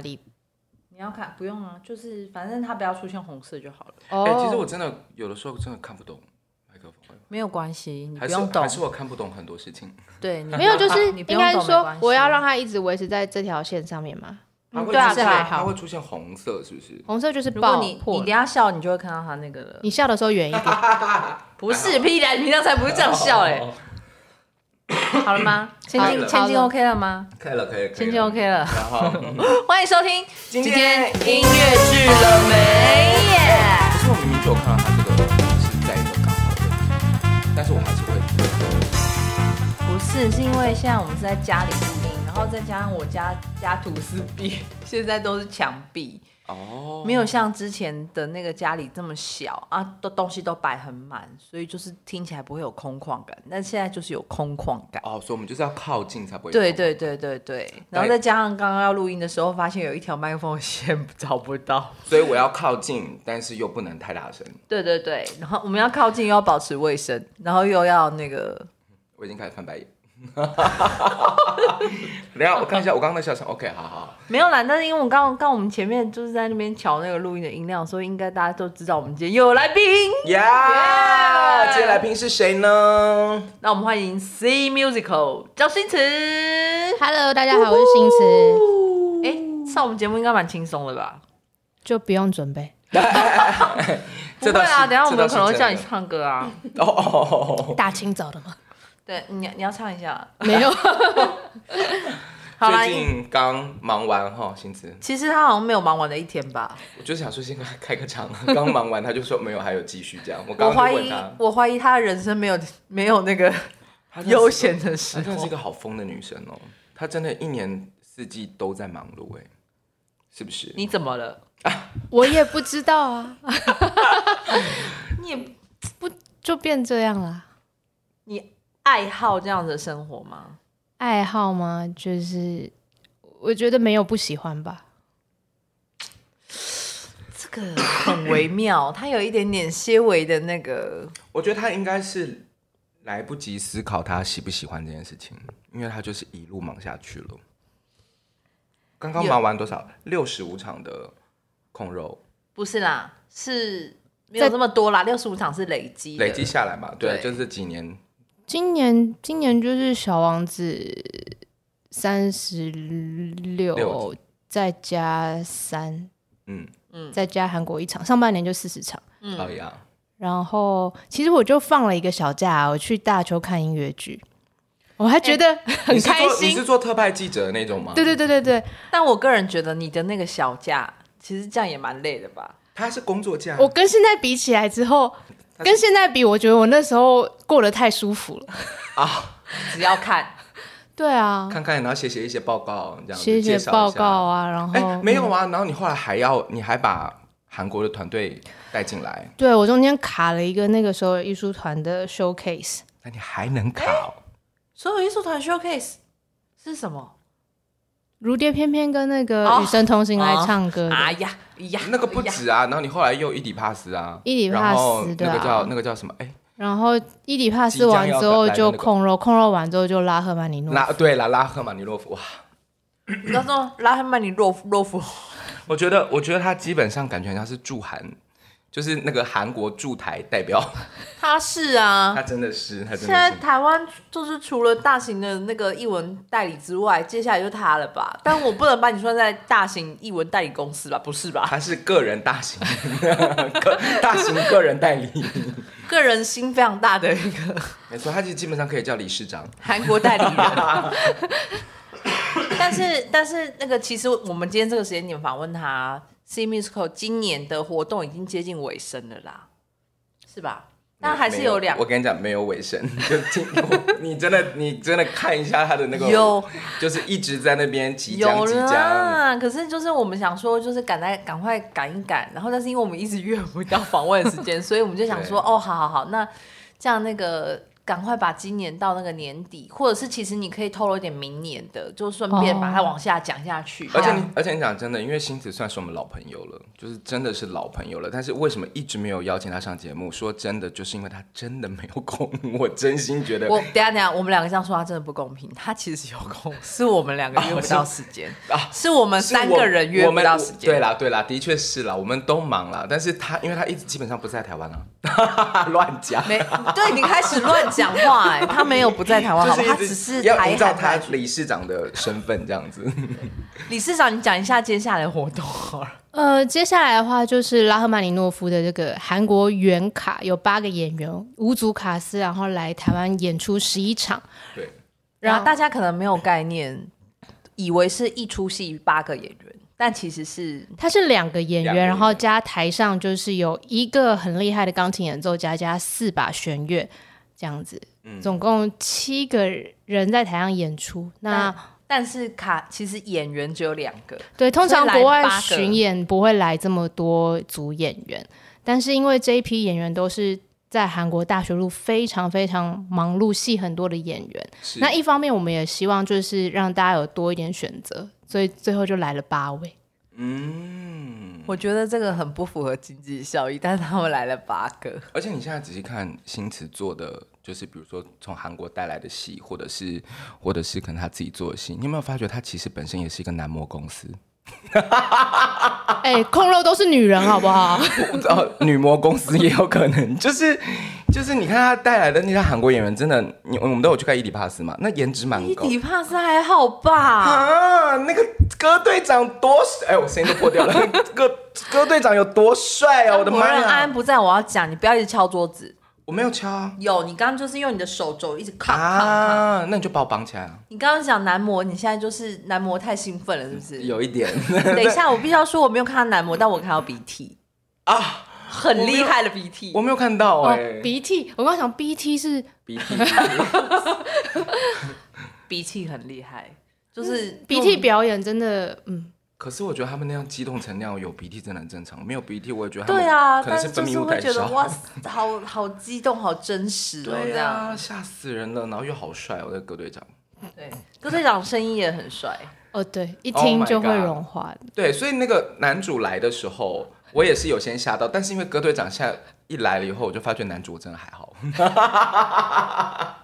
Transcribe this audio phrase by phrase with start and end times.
[0.00, 0.18] 里？
[0.90, 3.94] 你要看不用啊，就是反正它不要出现红色就好了。
[4.10, 6.20] 哎、欸，其实我真的有的时候真的看不懂
[6.72, 7.16] 麦克风。
[7.26, 8.62] 没有关系，你不用懂。
[8.62, 9.92] 还是，还是我看不懂很多事情。
[10.20, 14.38] 对， 没有，就是应该是说我要让它一直维持在这条线上面嘛。
[14.70, 15.58] 嗯、对啊，是还好。
[15.58, 17.02] 它会出现红色，是不是？
[17.06, 19.80] 红色就是爆你你等下笑，你就会看到它那个了。
[19.82, 20.62] 你笑的时候远一点。
[21.56, 23.60] 不是，屁的，你平常才不会这样笑哎。
[25.24, 25.68] 好了吗？
[25.88, 27.26] 千金千金 OK 了吗？
[27.38, 27.90] 可以了，可以。
[27.94, 28.58] 千金 OK 了。
[28.58, 29.10] 然后，
[29.66, 32.54] 欢迎收听今天音乐剧了没
[33.30, 33.38] 耶？
[33.92, 35.16] 可是我明明就有看到他这个
[35.58, 38.12] 是在一个刚好的地方，但是我还是会。
[39.86, 46.20] 不是，是因为现在我们是在家里录音，然后再加上我家家徒四壁，现在都是墙壁。
[46.46, 53.36] 哦，没有像之前的那个家里这么小啊，都东西都摆很满，所以就是听起来不会有空旷感。
[53.50, 56.52] 但现在就是有空旷感哦，所以我们就是要靠近才不会。
[56.52, 64.46] 对对对对对，然后再加上刚刚要录音的时候，发现有一条麦克风线找不到，所以我要靠近，但是又不能太大声。
[64.68, 68.66] 对对对，然后我们要靠近，又要保持卫生，然后又要那个。
[69.16, 69.86] 我已经开始翻白眼。
[72.34, 73.46] 等下我看一下，我刚刚的笑声。
[73.46, 74.14] OK，好好。
[74.28, 79.82] 没有啦，但是因为我刚刚我们前面就是在那边调那个录音的音量，所以应该大家都知道我们今天又有来宾。
[80.26, 83.42] 呀，今天来宾是谁呢？
[83.60, 85.96] 那我们欢迎 C Musical 赵新慈。
[86.98, 88.16] Hello，大家好，我是新慈。
[89.24, 89.36] 哎，
[89.72, 91.16] 上我们节目应该蛮轻松的吧？
[91.84, 92.72] 就不用准备。
[94.40, 96.50] 不会啊，等下我们可能会叫你唱歌啊。
[96.78, 98.54] 哦哦，大清早的吗？
[99.04, 100.26] 对，你你要唱一下。
[100.40, 100.70] 没有。
[102.56, 104.94] 好啦，最近刚忙完哈，薪资。
[105.00, 106.74] 其实他好像没有忙完的一天吧。
[106.96, 110.42] 我就想说先开个场， 刚忙完他就说没有，还有继续这样。
[110.48, 113.52] 我我怀疑，我怀疑他的人生没有没有那个
[114.24, 115.22] 悠闲的时候。
[115.22, 116.58] 她真的是一个好疯的女生哦，
[116.94, 119.42] 她真的一年四季都在忙碌，哎，
[120.32, 120.72] 是不是？
[120.76, 121.42] 你怎么了？
[122.08, 123.36] 我也不知道啊。
[125.20, 125.36] 你也
[125.98, 126.08] 不
[126.40, 127.44] 就变这样了？
[128.24, 128.53] 你。
[128.84, 130.58] 爱好这样的生活吗？
[130.98, 131.86] 爱好吗？
[131.96, 132.70] 就是
[133.40, 134.86] 我觉得没有不喜欢吧。
[137.36, 141.08] 这个很微妙， 他有一点点些微的那个。
[141.32, 142.46] 我觉得他应该是
[143.04, 145.36] 来不及思考他喜不喜欢这件事情，
[145.72, 147.36] 因为他就是一路忙下去了。
[148.98, 149.86] 刚刚忙完多少？
[150.04, 151.12] 六十五场的
[151.72, 152.18] 控肉？
[152.52, 153.96] 不是啦，是
[154.28, 155.02] 没有这么多啦。
[155.02, 156.94] 六十五场是累积，累积下来嘛？
[156.98, 157.98] 对，对就是几年。
[158.46, 160.94] 今年今年就是小王子
[161.90, 164.14] 三十六，
[164.48, 166.10] 再加三，
[166.46, 169.72] 嗯嗯，再加韩国一场，上半年就四十场，嗯，可以啊。
[170.18, 174.22] 然后其实我就放了一个小假，我去大邱看音乐剧，
[174.98, 176.50] 我还觉得很开心。
[176.50, 177.92] 你是做特派记者的那种吗？
[177.94, 178.62] 对对对对对。
[178.90, 182.56] 但我个人觉得你的那个小假，其实这样也蛮累的吧？
[182.74, 185.12] 他是工作假，我跟现在比起来之后。
[185.58, 188.46] 跟现在比，我觉得我那时候过得太舒服了
[188.96, 189.36] 啊！
[189.72, 190.26] 只要看，
[190.96, 197.12] 对啊，看看，然后写写一些报告，这样写写报告啊，然后哎，没有啊，然后你后来还要，你还把
[197.46, 198.40] 韩国的团队
[198.72, 204.12] 带进来，对，我中间卡了一个那个时候艺术团的 showcase，那你还能卡？
[204.74, 205.94] 所有艺术团 showcase
[206.62, 207.12] 是什么？
[208.24, 212.64] 如蝶翩翩跟那个与神同行来唱歌，哎呀呀，那个不止啊！
[212.64, 216.14] 然后你后来又伊底帕斯啊，伊底帕斯对，那个叫那个叫什么？
[216.16, 222.18] 哎，然后伊底帕斯完之后就控肉，控肉完之后就拉赫曼尼诺夫，拉对了，拉赫曼尼诺夫哇！
[223.26, 225.02] 你刚说拉赫曼尼诺夫诺夫，
[225.66, 228.02] 我觉得我觉得他基本上感觉像是驻韩。
[228.74, 230.60] 就是那个韩国驻台代表，
[231.20, 233.06] 他是啊， 他真的是，他真的是。
[233.06, 238.18] 现在台湾就是除了大型的那个译文代理之外，接下来就他了吧？
[238.24, 240.98] 但我不能把你算在大型译文代理公司吧？
[240.98, 241.46] 不是吧？
[241.48, 242.58] 他是个人大型，
[243.60, 245.24] 个 大型个人代理，
[245.86, 247.54] 个人心非常大的一个。
[247.88, 250.34] 没错，他其实基本上可以叫理事长，韩国代理人。
[252.58, 256.02] 但是，但是那个其实我们今天这个时间点访问他。
[256.34, 259.48] C Musical 今年的活动已经接近尾声了啦，
[260.26, 260.70] 是吧？
[260.98, 263.46] 那还是有两，我跟你讲，没有尾声， 就听
[264.00, 266.42] 你真的，你真的看一下他的那个，有，
[266.80, 269.38] 就是一直在那边即将即将。
[269.38, 276.26] 可是就是我们想说，就是赶在赶快赶一赶，然后但是因为我们一直约不到访问的时间， 所以我们就想说，哦，好好好，那
[276.78, 283.90] 这样那个赶快把今年到那个年底，或者是其实你可以透露一点明年的，就顺便把它往下讲下去。
[283.92, 288.08] 而且你，而且你讲真的，因为星子算是我们老朋友了，就是真的是老朋友了。
[288.10, 290.10] 但是为什么一直没有邀请他上节目？
[290.10, 292.30] 说真的，就是因为他真的没有空。
[292.58, 295.50] 我真心觉得，我等下等下，我们两个这样说，他真的不公平。
[295.54, 300.70] 他其实有空，是我们两个约不到时间 啊，是我们三个人约不到时间。
[300.70, 302.86] 对啦对啦，的确是啦，我们都忙啦。
[302.88, 306.26] 但是他，因为他一直基本上不在台湾啊， 乱讲。
[306.26, 306.38] 没，
[306.74, 307.73] 对你开始乱。
[307.74, 312.84] 讲话哎、欸，他没有不在台湾，好，他只是要依照他理事长的身份这样子。
[313.68, 315.92] 理事长，你讲一下接下来的活动好了。
[316.12, 324.22] 呃，接下来的话就是拉赫曼尼诺夫的这个韩国原卡有八个演员，五组卡司，然后来台湾演出十一场。
[324.54, 324.70] 对，
[325.18, 326.86] 然后大家可能没有概念，
[327.56, 329.54] 以为是一出戏八个演员。
[329.76, 336.88] 但其实是，他是两个演员，然后加台上就是有一个很厉害的钢琴演奏家，加四把弦乐，
[337.36, 337.80] 这样子，
[338.22, 339.48] 总共七个
[339.84, 341.02] 人在台上演出。
[341.02, 348.26] 嗯、那但，但是卡其实演员只有两个，对，通常国外巡演不会来这么多组演员，
[348.62, 350.38] 但是因为这一批演员都是
[350.70, 358.08] 在韩国大学路非常非常忙碌、戏很多的演员，那一方面我们也希望就是让大家有多一点选择。
[358.26, 359.76] 所以最后就来了八位，
[360.16, 370.02] 嗯，我觉得这个很不符合经济效益，但是他们来了八个，而且你现在仔细看星驰做的，就是比如说从韩国带来的戏，或者是
[370.38, 374.08] 或者是可能他自己做的戏，你有没有发觉他其实本身也是一个男模公司？
[376.02, 377.78] 哎、欸，控肉都是女人，好不好？
[378.28, 380.58] 哦女模公司也有可能，就是
[381.12, 384.76] 就是，你看他带来的那些韩国演员，真的，你我们都有去看伊迪帕斯嘛？
[384.80, 385.64] 那颜值蛮高。
[385.64, 386.92] 伊迪帕斯还好吧？
[386.98, 388.22] 啊，那个
[388.58, 389.88] 歌队长多帅！
[389.94, 390.74] 哎，我声音都破掉了。
[391.14, 391.30] 歌
[391.70, 393.16] 歌队长有多帅啊！
[393.16, 393.62] 我的妈呀！
[393.62, 395.74] 安安不在，我要讲，你不要一直敲桌子。
[396.04, 400.58] 我没有敲啊，有，你刚刚就是用你的手肘一直卡啊，那你就把我绑起来啊。
[400.68, 403.82] 你刚刚讲男模，你现在就是男模太兴奋了，是不是？
[403.84, 404.30] 有一点。
[404.64, 407.38] 等一下，我必须要说我没有看到男模，但我看到鼻涕
[407.84, 407.98] 啊，
[408.48, 409.72] 很厉害的鼻涕。
[409.74, 411.32] 我没有看到哎、欸哦，鼻涕。
[411.36, 412.94] 我刚刚想鼻涕是鼻涕，
[415.48, 416.50] 鼻涕很厉害，
[416.92, 419.06] 就是鼻涕表演真的，嗯。
[419.44, 422.02] 可是我觉得他们那样激动成那样，有鼻涕真的很正常。
[422.02, 424.32] 没有鼻涕，我也觉得对啊，可能是分泌物太少。
[424.32, 424.66] 觉得哇，
[425.04, 428.66] 好好激动，好真实哦，对啊，这样吓死人了。
[428.68, 430.02] 然后又好帅，哦我的歌队长。
[430.56, 432.40] 对，歌队长声音也很帅。
[432.72, 434.44] 哦，对，一听就会融化。
[434.44, 439.14] Oh、对，所以那个男主来的时候，我也是有先吓到，但是因为歌队长现在
[439.48, 441.34] 一来了以后，我就发觉男主真的还好。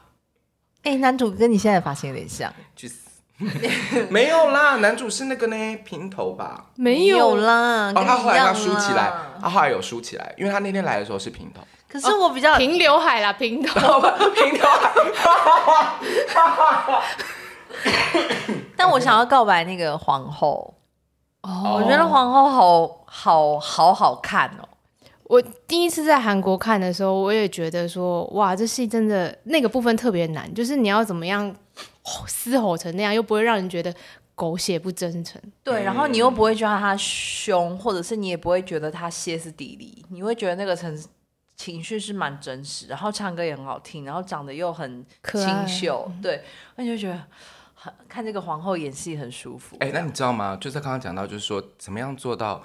[0.85, 2.53] 哎、欸，男主跟你现在的发型有点像。
[2.77, 3.10] 去死。
[4.11, 6.67] 没有啦，男主是那个呢，平头吧？
[6.77, 11.61] 没有啦，哦，他后来他梳起来，他后来有梳起来，因为他那天来的时候是平头。
[11.89, 14.01] 可是我比较、哦、平刘海啦，平头，
[14.31, 14.93] 平头海。
[18.77, 20.75] 但我想要告白那个皇后，
[21.43, 24.69] 哦，我觉得皇后好好好好看哦。
[25.31, 31.55] 我第一次在韩国看的时候，我也觉得说，哇，这戏真的那个部分特别难，就是你要怎么样。
[32.27, 33.95] 嘶吼成那样，又不会让人觉得
[34.35, 35.41] 狗血不真诚。
[35.63, 41.05] 对，然后你又不会觉得他凶，或者是你也不会觉得他歇斯底里，你会觉得那个情
[41.55, 46.43] 情绪是蛮真实，然后唱歌也很好听，然后长得又很清秀，对，
[46.75, 47.23] 那你就觉得
[47.75, 49.77] 很看这个皇后演戏很舒服。
[49.79, 50.57] 哎、欸，那你知道吗？
[50.61, 52.61] 就是刚刚讲到，就是说怎么样做到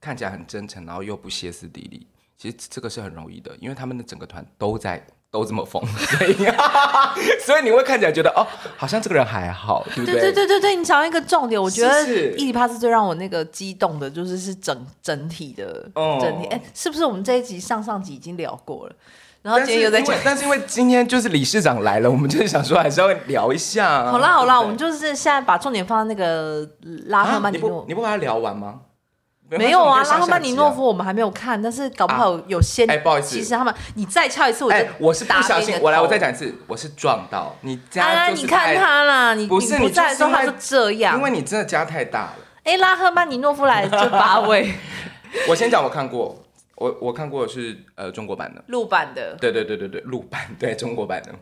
[0.00, 2.06] 看起来很真诚，然后又不歇斯底里，
[2.36, 5.04] 其实这个是很容易的，因为他们的整个团都在。
[5.30, 6.32] 都这么疯， 所以
[7.44, 8.46] 所以你会看起来觉得哦，
[8.78, 10.18] 好像这个人还好，对不对？
[10.18, 11.90] 对对对对，你讲一个重点，我觉得
[12.36, 16.46] 《伊底帕斯》最让我那个激动的，就是是整整体的整体。
[16.46, 18.96] 哎、哦，是不是我们这一集上上集已经聊过了？
[19.42, 24.04] 然后今天又在讲，但是因为今天就是理事长来了，我们就是想说还是要聊一下。
[24.10, 26.66] 好啦好啦，我们就是现在把重点放在那个
[27.08, 28.80] 拉赫曼尼诺、啊，你不把它聊完吗？
[29.50, 32.88] 没有啊，拉赫曼尼诺夫我们还没有看，但是搞不好有先。
[32.90, 38.04] 哎、不好意思，其实他们，你再敲一次，我就、欸、我是不小心，我来，我再讲一次，我是撞到你家。
[38.04, 42.36] 啊，你看他啦，你不是你不在的时候他就这样，因为你真的加太大了。
[42.64, 44.74] 哎、欸，拉赫曼尼诺夫来就八位。
[45.48, 46.44] 我先讲，我看过，
[46.76, 51.34] 我我看过是呃中国版的，陆版的，对对对对对，陆版对中国版的。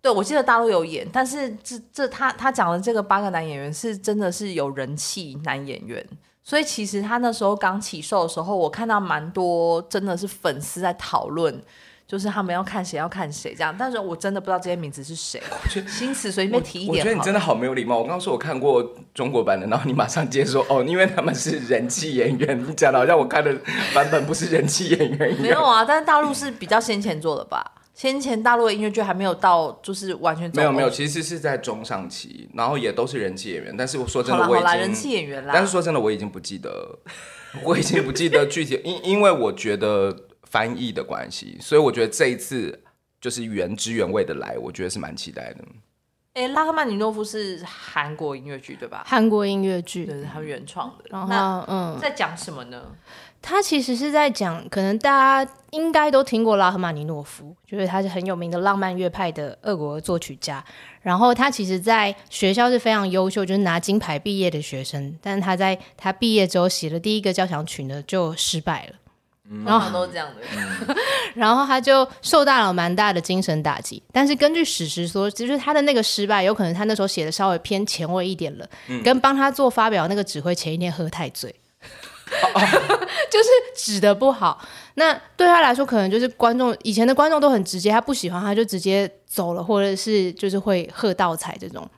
[0.00, 6.06] 对，我记得大陆有演，但是这这他他讲的这个八个男演员是真的是有人气男演员。
[6.42, 11.62] 所以其实他那时候刚起售的时候，我看到蛮多真的是粉丝在讨论，
[12.06, 13.74] 就是他们要看谁要看谁这样。
[13.78, 15.40] 但是我真的不知道这些名字是谁。
[15.86, 16.98] 新词随便提一点。
[16.98, 17.98] 我觉得你真的好没有礼貌。
[17.98, 18.82] 我刚刚说我看过
[19.14, 22.58] 中国版的，然后你马上接说哦，因为他们是人气演员。
[22.66, 23.54] 你讲的好像我看的
[23.94, 25.42] 版本不是人气演员一样。
[25.42, 27.64] 没有啊，但是大陆是比较先前做的吧。
[28.00, 33.74] 先前大陆的音乐剧还没有到，就是完全没有没有，其实是在中上期，然后也都是人气演员。
[33.76, 35.50] 但是我说真的，我已经人气演员啦。
[35.52, 36.98] 但是说真的，我已经不记得，
[37.62, 42.82] 我已经不记得具体，因因为我觉得翻译的关系，所以我觉得这一次
[43.20, 45.62] 就是原汁原味的来，我觉得是蛮期待的。
[46.32, 49.02] 哎，拉赫曼尼诺夫是韩国音乐剧对吧？
[49.04, 51.04] 韩国音乐剧，对，他们原创的。
[51.10, 52.82] 然后，嗯，在讲什么呢？
[53.42, 60.62] 他其实是在讲，可能大家应该都听过拉赫玛尼诺夫，就是他是很有名的浪漫乐派的俄国作曲家。
[61.00, 65.16] 然后他其实，在学校是非常优秀，就是拿金牌毕业的学生。
[65.22, 68.92] 但是他在他毕业之后写的第一个交响曲呢，就失败了。
[69.52, 70.42] 嗯、然后都是这样的。
[70.86, 70.96] 嗯、
[71.34, 74.00] 然后他就受到了蛮大的精神打击。
[74.12, 81.52] 但是根据史实说，就是他的那个失败，有可能他那时候写的稍微偏前卫一点了，嗯、跟帮他做发表那个指挥前一天喝太醉。
[83.30, 84.60] 就是指的不好，
[84.94, 91.88] 那对他来说，可能就是观众以前的观众都很直接，他不喜欢他就直接走了，或者是就是会喝倒彩这种，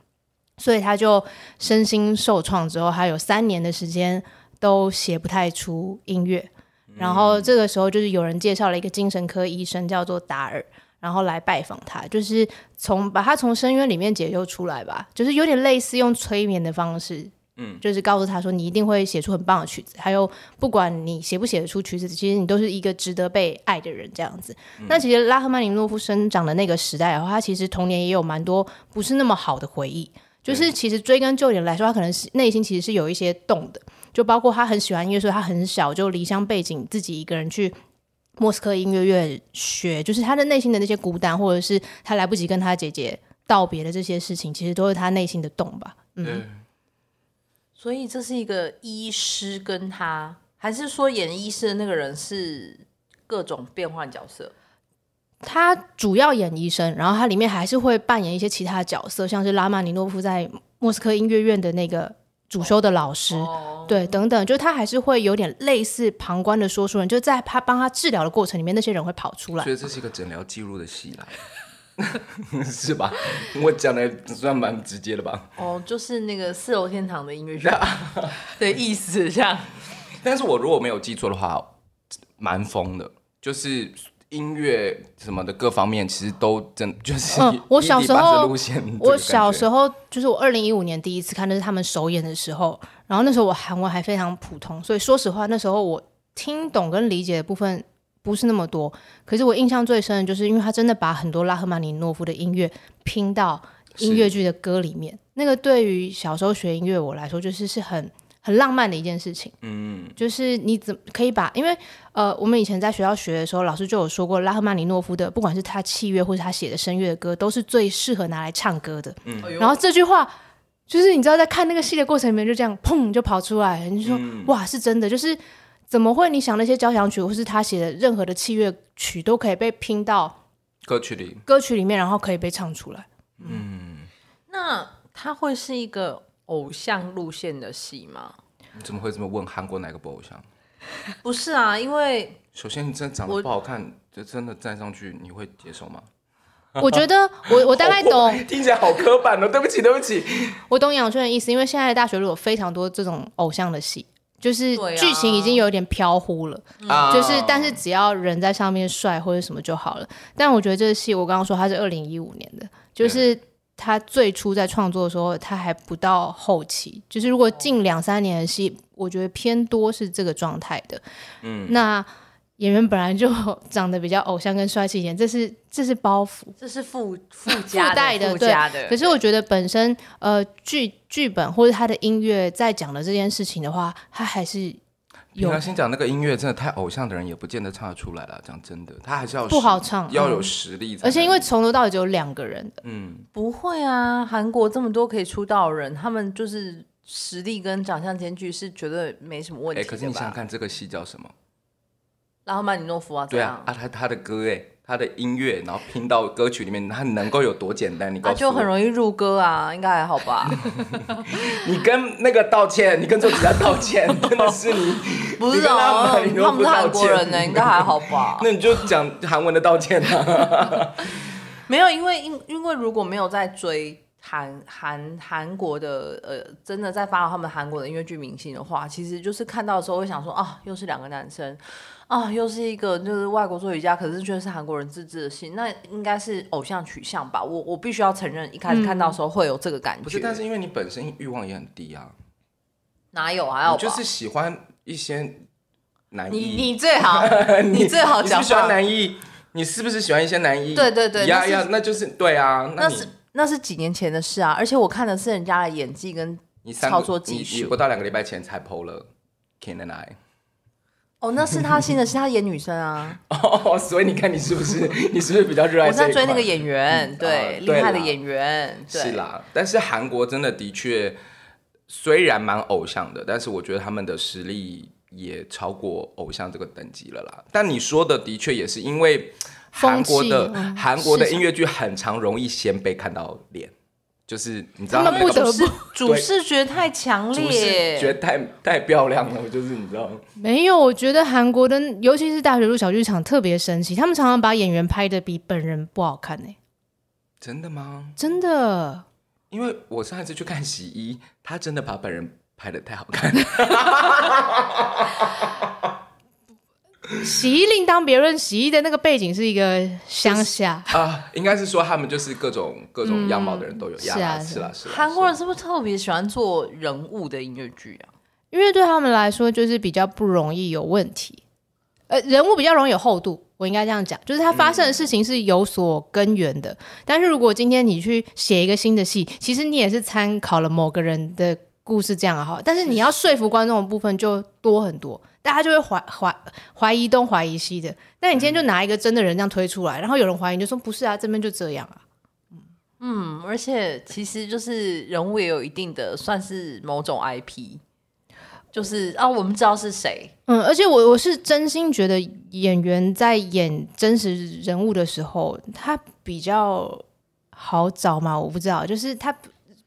[0.57, 1.23] 所以他就
[1.59, 4.21] 身心受创之后，他有三年的时间
[4.59, 6.49] 都写不太出音乐。
[6.95, 10.63] 然后这个时候就是有人介绍了一个精神科医生叫做达尔，
[10.99, 12.47] 然后来拜访他，就是
[12.77, 17.27] 从把他从深渊里面解救出来吧，就是有点类似用催眠的方式。
[17.57, 20.29] 嗯，就是告诉他说，你一定会写出很棒的曲子，还有
[20.59, 24.55] 不管你写不写得出曲子，其实你都是一个值得被爱的人这样子。
[24.79, 30.11] 嗯、那其实拉赫曼尼诺夫生长的那个时代的话，他其实童年也有蛮多不是那么好的回忆。
[30.41, 33.79] 就是其实追根究底来说，他可能是内心其实是有一些动的，
[34.11, 37.73] 就包括他很喜欢音乐，说他很小就离乡背井，自己一个人去
[38.39, 43.17] 莫斯科音乐院学，就是他的内心的那些孤单，或者是他来不及跟他姐姐
[43.47, 45.95] 道别的这些事情，其实都是他内心的动吧。
[46.15, 46.43] 嗯。
[47.83, 52.79] 嗯所以这是一个医师跟他，还是说演医师的那个人是
[53.27, 54.49] 各种变换角色？
[55.41, 60.49] 他主要演医生，然后他里面还是会扮演一些其他的角色，像是拉曼尼诺夫在
[60.79, 62.09] 莫斯科音乐院的那个
[62.47, 69.63] 主修的老师，哦、对，等等，就他还是会有点类似旁观的说书人，就在他帮他治疗的过程里面，那些人会跑出来。
[69.65, 71.27] 所以这是一个诊疗记录的戏啦。
[72.63, 73.11] 是吧？
[73.61, 75.49] 我讲的算蛮直接的吧？
[75.57, 77.67] 哦，就是那个四楼天堂的音乐剧
[78.59, 79.57] 的意思，这样。
[80.23, 81.61] 但是我如果没有记错的话，
[82.37, 83.91] 蛮疯的，就是
[84.29, 87.41] 音乐什么的各方面，其实都真就是。
[87.41, 88.47] 嗯，我小时候，
[88.99, 96.01] 我小时候就是我二零一五年第一次看那是他们首演的时候，然后那时候我韩文还非常普通，所以说实话，那时候我
[96.35, 97.83] 听懂跟理解的部分。
[98.23, 98.91] 不是那么多，
[99.25, 102.71] 可是我印象最深的就是，因为他真的把很多拉赫曼尼诺夫的音乐
[103.03, 103.61] 拼到
[103.97, 105.19] 音乐剧的歌里面。
[105.33, 109.51] 那个对于小时候学音乐我来说，就是是很很浪漫的一件事情。
[109.61, 111.75] 嗯，就是你怎么可以把，因为
[112.13, 119.13] 呃，我们以前在学校学的时候，老师就有说过，拉赫曼尼诺夫的不管是他器乐或是他写的声乐的歌，都是最适合拿来唱歌的。
[119.25, 120.25] 嗯，然后这句话
[120.87, 125.37] 就是你知道，在看那个戏的过程里面，就这样砰就跑出来，你就说、嗯、哇，是真的，就是。
[125.93, 126.27] 怎么会？
[126.27, 130.49] 你想那些交响曲，或是他写的任何的器乐曲，都可以被拼到
[130.85, 133.05] 歌曲里，歌曲里面，然后可以被唱出来。
[133.37, 133.99] 嗯，
[134.49, 134.83] 那
[135.13, 138.33] 他会是一个偶像路线的戏吗？
[138.75, 139.45] 你怎么会这么问？
[139.45, 140.43] 韩国哪个不偶像？
[141.21, 146.01] 不是啊，因为首先你真的长得不好看，我就真的站上去，你会接受吗？
[146.81, 149.47] 我觉得我我大概懂，听起来好刻板哦。
[149.47, 150.23] 对不起，对不起，
[150.69, 154.03] 我懂杨轩的意思，因为现在的大学里有非常多这种偶像的戏。
[154.43, 156.59] 就是剧情已经有点飘忽了，
[156.89, 160.05] 啊、就是但是只要人在上面帅或者什么就好了。
[160.35, 163.39] 但我觉得这个戏，我刚刚说它是二零一五年的，就是
[163.77, 167.01] 他最初在创作的时候，他还不到后期。
[167.09, 171.01] 就是如果近两三年的戏，我觉得偏多是这个状态的。
[171.43, 172.05] 嗯，那。
[172.63, 173.29] 演员本来就
[173.69, 178.87] 长得比较偶像跟帅气一点，这是这是包袱，这是附附加附带的，附加的。
[178.87, 184.73] 可是我觉得本身呃剧剧本或者他的音乐在讲的这件事情的话，他还是
[185.33, 185.53] 有。
[185.53, 188.41] 你先讲那个音乐真的太偶像的人也不见得唱得出来了。
[188.47, 190.97] 讲真的，他还是要不好唱，要有实力。
[191.03, 199.81] 而且因为从头到尾只有两个人，嗯，不会啊，韩国这么多可以出道的人，他们就是实力跟长相兼具是绝对没什么问题。
[199.81, 201.29] 哎，可是你想想看这个戏叫什么？
[202.45, 208.13] 拉赫曼尼诺夫啊，对啊，啊他他的歌哎，他的音乐，然后拼到歌曲里面，他能够有多简单？
[208.13, 210.49] 你告诉我，就很容易入歌啊，应该还好吧？
[211.67, 214.93] 你跟那个道歉，你跟作曲家道歉， 真的是你
[215.39, 216.11] 不是啊？
[216.13, 218.39] 他们是韩国人呢，应该还好吧？
[218.43, 220.93] 那你就讲韩文的道歉啊。
[221.67, 231.57] 没有，因为因因为如果没有在追韩韩韩国的呃，真的在发他们韩国的音乐剧明星的话，其实就是看到的时候会想说啊，又是两个男生
[232.07, 237.43] 啊，又是一个就是外国作曲家，可是却是韩国人自制的戏，那应该是偶像取向吧？
[237.43, 240.03] 我我必须要承认，一开始看到的时候会有这个感觉。
[240.03, 242.11] 不是，但是因为你本身欲望也很低啊，
[243.11, 243.71] 哪有啊？
[243.71, 245.41] 我就是喜欢一些
[246.09, 247.25] 男一， 你你最好，
[247.61, 249.17] 你最好讲，你喜欢男艺，
[249.53, 250.75] 你是不是喜欢一些男艺？
[250.75, 253.07] 对对对，呀呀，那就是对啊，那是。
[253.35, 256.37] 那是几年前的事啊，而且我看的是人家的演技跟
[256.71, 257.55] 操作技术。
[257.55, 259.07] 你不到两个礼拜前才 PO 了
[259.65, 260.09] 《Ken and I》。
[261.23, 263.17] 哦，那是他新的，是他演女生啊。
[263.31, 265.87] 哦，所以你看你是不是你是不是比较热爱？
[265.87, 268.83] 我在追那个演员，对，厉害的演员。
[268.85, 271.15] 是啦，但是韩国真的的确
[271.87, 277.43] 虽然蛮偶像的，但是我觉得他们的实力也超过偶像这个等级了啦。
[277.53, 279.33] 但你说的的确也是因为。
[279.75, 283.67] 韩国的韩、嗯、国的音乐剧很常容易先被看到脸，
[284.25, 296.55] 就是你知道他们不得不主视觉太强烈，觉得太太漂亮了，就是你知道没有，我觉得韩国的尤其是大学路小剧场特别神奇，他们常常把演员拍的比本人不好看呢、欸。
[297.39, 298.05] 真的吗？
[298.15, 299.03] 真的，
[299.49, 303.33] 因为我上一次去看洗衣，他真的把本人拍的太好看。
[307.23, 313.95] 洗衣另当别论，洗衣的那个背景是一个乡下啊，应该是说他们就是各种各种样貌的人都有。
[313.97, 314.91] 嗯、是啊，是啊，是啊。
[314.95, 318.15] 韩国人是不是特别喜欢做人物的音乐剧啊？
[318.49, 321.43] 因为对他们来说，就是比较不容易有问题。
[322.07, 326.69] 呃，人物比较容易有厚度，我应该这样讲，就是他发生的事情是有所根源的。
[326.71, 335.19] 嗯、但是如果今天你去写一个新的戏，其实你也是参考了某个人的故事这样哈，但是你要说服观众的部分就多很多。
[335.43, 336.35] 大家就会怀怀
[336.73, 342.01] 怀疑东怀疑西的，那你今天就拿一个真的人这样推出来，然后有人怀疑，就说不是啊，这边就这样啊。
[343.01, 347.77] 嗯，而且其实就是人物也有一定的算是某种 IP，
[348.71, 350.31] 就是啊，我们知道是谁。
[350.45, 352.17] 嗯，而且我我是真心觉得
[352.51, 356.97] 演员在演真实人物的时候，他比较
[357.49, 359.37] 好找嘛，我不知道，就是他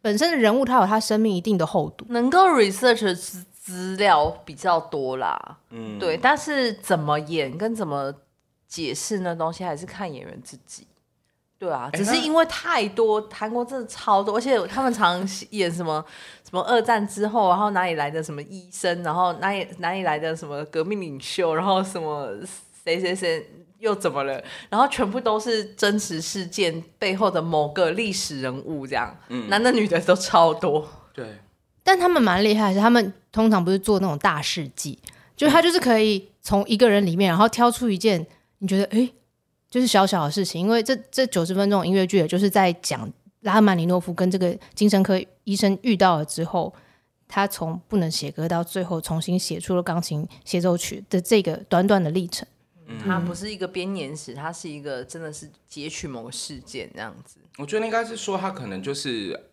[0.02, 3.44] 本身的人物，他有他生命一定的厚度，能够 research。
[3.66, 8.14] 资料比较多啦，嗯，对，但是怎么演跟怎么
[8.68, 10.86] 解释那东西，还是看演员自己，
[11.58, 15.20] 对啊，只是因为太多韩国真的超多，而且他们常
[15.50, 16.04] 演什么
[16.48, 22.30] 什么二战之后，然后哪里来的什么医生，然后哪里哪里来的什么革命领袖，然后什么
[22.84, 23.50] 谁谁谁
[23.80, 31.26] 又怎么了，然后全部都是真实事件背后的某个历史人物，这样，嗯，男的女的都超多，对。
[31.86, 34.98] 但他们蛮厉害的是，他们通常不是做那种大事记，
[35.36, 38.26] 就他就是可以从一个人里面，然后挑出一件
[38.58, 39.08] 你觉得哎，
[39.70, 40.60] 就是小小的事情。
[40.60, 43.08] 因为这这九十分钟音乐剧，也就是在讲
[43.42, 46.74] 拉曼尼诺夫跟这个精神科医生遇到了之后，
[47.28, 52.44] 他从不能写歌到最后重新写出了钢琴协奏曲的这个短短的历程。
[52.88, 57.36] 嗯，他不是一个编年史，他是一个真的是截取某个事件这样子。
[57.58, 59.50] 我觉得应该是说他可能就是。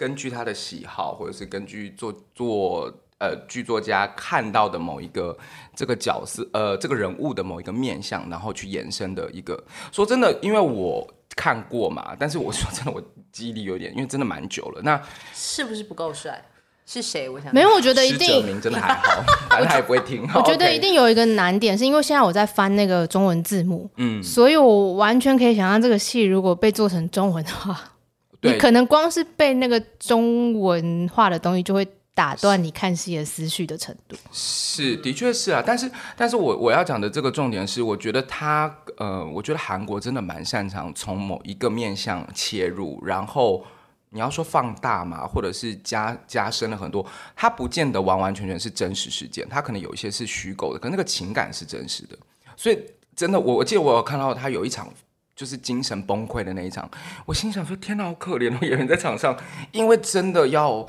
[0.00, 5.36] 根据他的喜好，或者是根据做做呃剧作家看到的某一个
[5.76, 9.62] 这个角色呃这个人物的某一个面相，然后去延伸的一个。
[9.92, 14.80] 说真的，因为我看过嘛，但是我说真的，我记忆力有点，因为真的蛮久了。
[14.82, 14.98] 那
[15.34, 16.42] 是不是不够帅？
[16.86, 17.28] 是谁？
[17.28, 18.42] 我想没有，我觉得一定。
[18.46, 20.26] 名真的还好， 反正他也不会听。
[20.34, 27.78] 我觉得一定有一个难点，是因为现在我在翻那个中文字幕，嗯，所以我完全可以想象这个戏如果被做成中文的话。
[28.42, 34.16] 你可能光是背那个中文化的东西，就会打断你看戏的思绪的程度。
[34.32, 35.62] 是，的确是啊。
[35.64, 43.64] 但是，但是我我要讲的这个重点是，我觉得他，呃，我觉得韩国真的蛮擅长从某一个面向切入，然后
[44.10, 47.04] 你要说放大嘛，或者是加加深了很多，
[47.36, 52.18] 它不见得完完全全是真实事件，它可能有一些是虚构的，可那个情感是真实的。
[52.56, 52.78] 所以，
[53.14, 54.92] 真的，我我记得我有看到他有一场。
[55.40, 56.86] 就是精神崩溃的那一场，
[57.24, 58.58] 我心想说：天哪，好可怜哦！
[58.60, 59.34] 演员在场上，
[59.72, 60.86] 因为真的要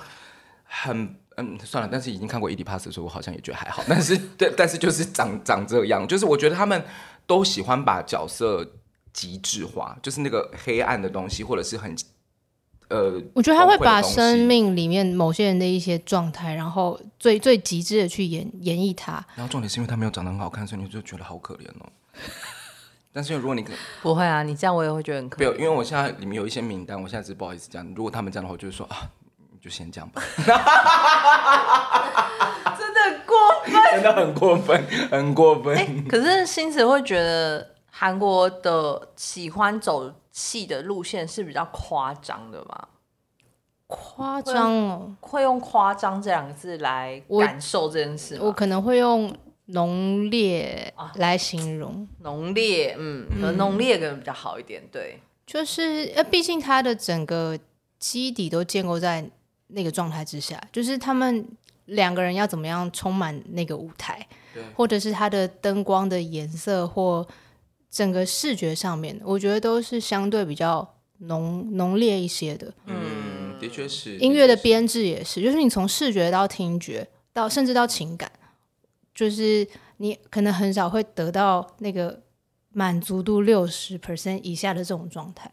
[0.65, 1.87] 很嗯，算了。
[1.89, 3.81] 但是已经看过《Oedipus》的时候，我好像也觉得还好。
[3.87, 6.83] 但是对，但是就是长长这样，就是我觉得他们
[7.25, 8.69] 都喜欢把角色
[9.13, 11.95] 极致化，就是那个黑暗的东西，或者是很
[12.89, 19.25] 呃，我觉得他会把生命里面某些人的一些状态，然后最最极致的去演演绎他。
[19.33, 21.87] 然后重点是因为他没有长得很好看，所以你就觉得好可怜哦。
[23.13, 25.37] 但是如果你可不会啊，你这样我也会觉得很可。
[25.39, 27.85] 没有，因为我现在里面有一些名单，我现在只是不好意思讲。
[27.93, 29.09] 如果他们这样的话，就是说啊，
[29.51, 30.21] 你就先这样吧。
[32.77, 35.75] 真的很过分， 真的很过分，很过分。
[35.75, 42.87] 欸、可是星子会觉得韩国的喜欢走戏的路线是比较夸张的吗？
[43.87, 49.29] 夸张哦，会用夸张这两个字来感受这件事我，我可能会用
[49.71, 52.07] 浓烈来形容。
[52.19, 53.25] 浓烈，嗯，
[53.57, 54.81] 浓烈可能比较好一点。
[54.91, 57.57] 对，就是呃，毕竟它的整个
[57.99, 59.29] 基底都建构在
[59.67, 61.45] 那个状态之下，就是他们
[61.85, 67.27] 两个人要怎么样充满那个舞台，对或者是他的灯光的颜色或
[67.89, 72.73] 整个视觉上面，我觉得都是相对比较浓浓烈一些的。
[72.85, 73.31] 嗯。
[73.61, 78.31] 的确是，音乐的编制也是，就是你从视觉到听觉，到甚至到情感，
[79.13, 82.21] 就是你可能很少会得到那个
[82.69, 85.51] 满足度六十 percent 以下的这种状态。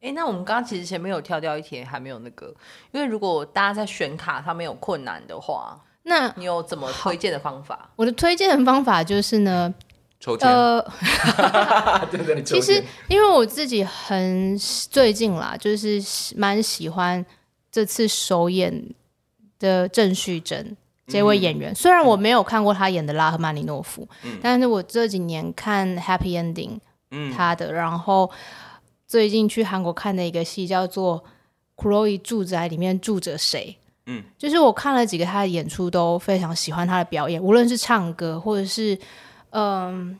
[0.00, 2.54] 哎，那我们刚刚其实前面有跳掉一题，还没有那个，
[2.92, 7.90] 因为如果大家在选卡上面有困难的话，那你有怎么推荐的方法？
[7.96, 9.74] 我的推荐的方法就是呢。
[10.40, 10.82] 呃，
[12.46, 16.02] 其实因为我自己很最近啦，就是
[16.34, 17.22] 蛮喜欢
[17.70, 18.94] 这次首演
[19.58, 20.74] 的郑旭珍
[21.06, 21.72] 这位演员。
[21.72, 26.78] 嗯、虽然我没有看过他演的《拉赫曼尼诺夫》，嗯，但是我这几年看《Happy Ending》
[27.34, 28.30] 他的，嗯、然后
[29.06, 31.24] 最近去韩国看的一个戏叫做
[31.82, 33.76] 《Chloe 住宅》，里面住着谁？
[34.06, 38.98] 嗯，就是我看了几个他的演出，都非常喜欢他的表演，无论是唱歌或者是。
[39.56, 40.18] 嗯，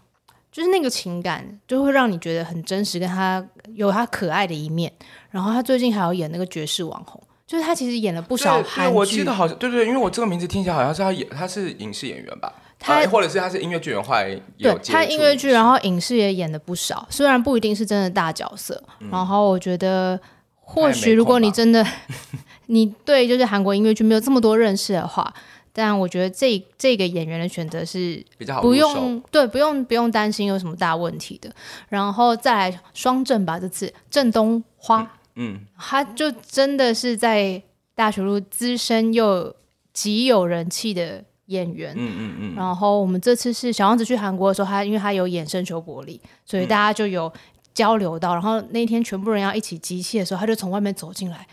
[0.53, 3.44] 就是那个情感，就会让你觉得很真实，跟他
[3.75, 4.92] 有他可爱的一面。
[5.31, 7.20] 然后他最近还要演那个爵士网红，
[7.55, 8.93] 就是他其实演了不少韩剧。
[8.93, 12.53] 我记得好像对对，因为我这个名字听起来好像是他演，他是影视演员吧？
[12.81, 18.83] 他、啊、或者是他是音乐剧员，后来对他音乐剧，然后影视也演了不少，虽然不一定是真的大角色。
[18.99, 20.19] 嗯、然后我觉得，
[20.61, 21.87] 或许如果你真的
[22.67, 25.33] 你对就是韩国音乐剧没有这么多认识的话。
[25.77, 31.51] 但我觉得这这个演员的选择是比较好，不用对，不用不用担心有什么大问题的。
[31.88, 37.62] 然后再来双郑吧，这次郑东花，嗯，嗯他就真的是在
[37.94, 39.55] 大学路资深又
[39.92, 42.55] 极有人气的演员，嗯嗯嗯。
[42.55, 47.33] 然后我们这次是小王子去韩国的时候，他因为他有演生球伯利，所以大家就有
[47.73, 48.33] 交流到。
[48.33, 51.47] 嗯、然后那天全部人要一起集气的时候，他就从外面走进来，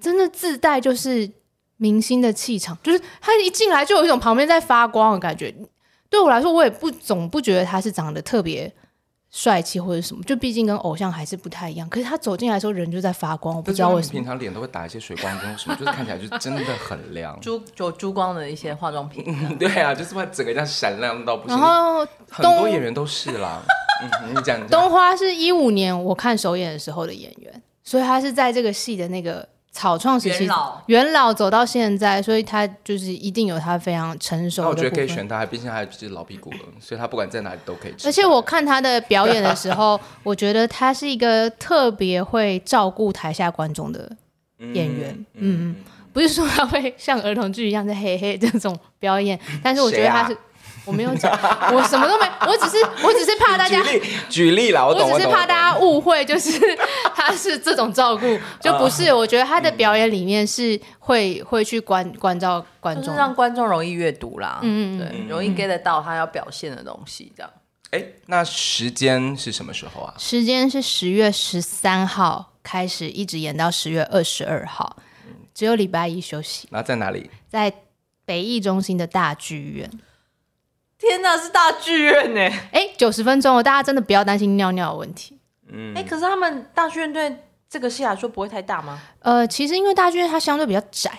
[0.00, 1.30] 真的自带就是。
[1.80, 5.54] 明星的气场，就是他一进来就有一种旁边在发光的感觉。
[6.10, 8.74] 对我来说，我也不总不觉得他是长得特别
[9.30, 11.88] 帅气或者什么，就毕竟跟偶像还是不太一样。
[11.88, 14.12] 可是他走进来的时候，人就在发光，我不知道为什么。
[14.12, 17.38] 平常脸都会打一些水光灯什么，就是看起来就真的很亮。
[17.40, 19.24] 珠就珠光的一些化妆品，
[19.58, 21.58] 对啊，就是会整个这样闪亮到不行。
[21.58, 23.60] 然后很多演员都是啦。
[24.02, 29.46] 嗯，你讲东花是一五年我看首演的时候的演员，所以他是在这个戏的那个。
[29.78, 34.64] 草创时期，元老，元老走到现在，所以他就是一定有他非常成熟的。
[34.66, 37.94] 那我觉得可以选他，毕竟他还是老屁股了，所以他不管在哪里都可以。
[38.04, 44.10] 而且我看他的表演的时候，我觉得他是一个特别会照顾台下观众的
[44.58, 45.14] 演员。
[45.34, 45.76] 嗯嗯，
[46.12, 50.36] 不是说他会像儿童剧一样在嘿嘿这种表演，但是我觉得他是。
[50.84, 51.30] 我没有讲，
[51.72, 56.50] 我什么都没，我只是我只是怕大家举例举例啦，我，我只是怕大家误会，就是
[57.14, 59.12] 他是这种照顾，就不是。
[59.12, 67.50] 我觉得他的表演里面是会会去关关照观众，让观众容易阅读啦，嗯对，容易 get 得到他要表现的东西，这样。
[67.90, 70.14] 哎，那时间是什么时候啊？
[70.18, 74.96] 时间是十月十三号开始，一直演到十月二十二号，
[75.54, 76.68] 只有礼拜一休息。
[76.70, 77.30] 那在哪里？
[77.48, 77.72] 在
[78.26, 79.90] 北艺中心的大剧院。
[81.08, 82.40] 天哪，是大剧院呢！
[82.70, 85.38] 哎，九十分钟哦，大家真的不要担心尿尿的问题。
[85.72, 87.34] 嗯，哎，可是他们大剧院对
[87.68, 89.00] 这个戏来说不会太大吗？
[89.20, 91.10] 呃，其实因为大剧院它相对比较窄，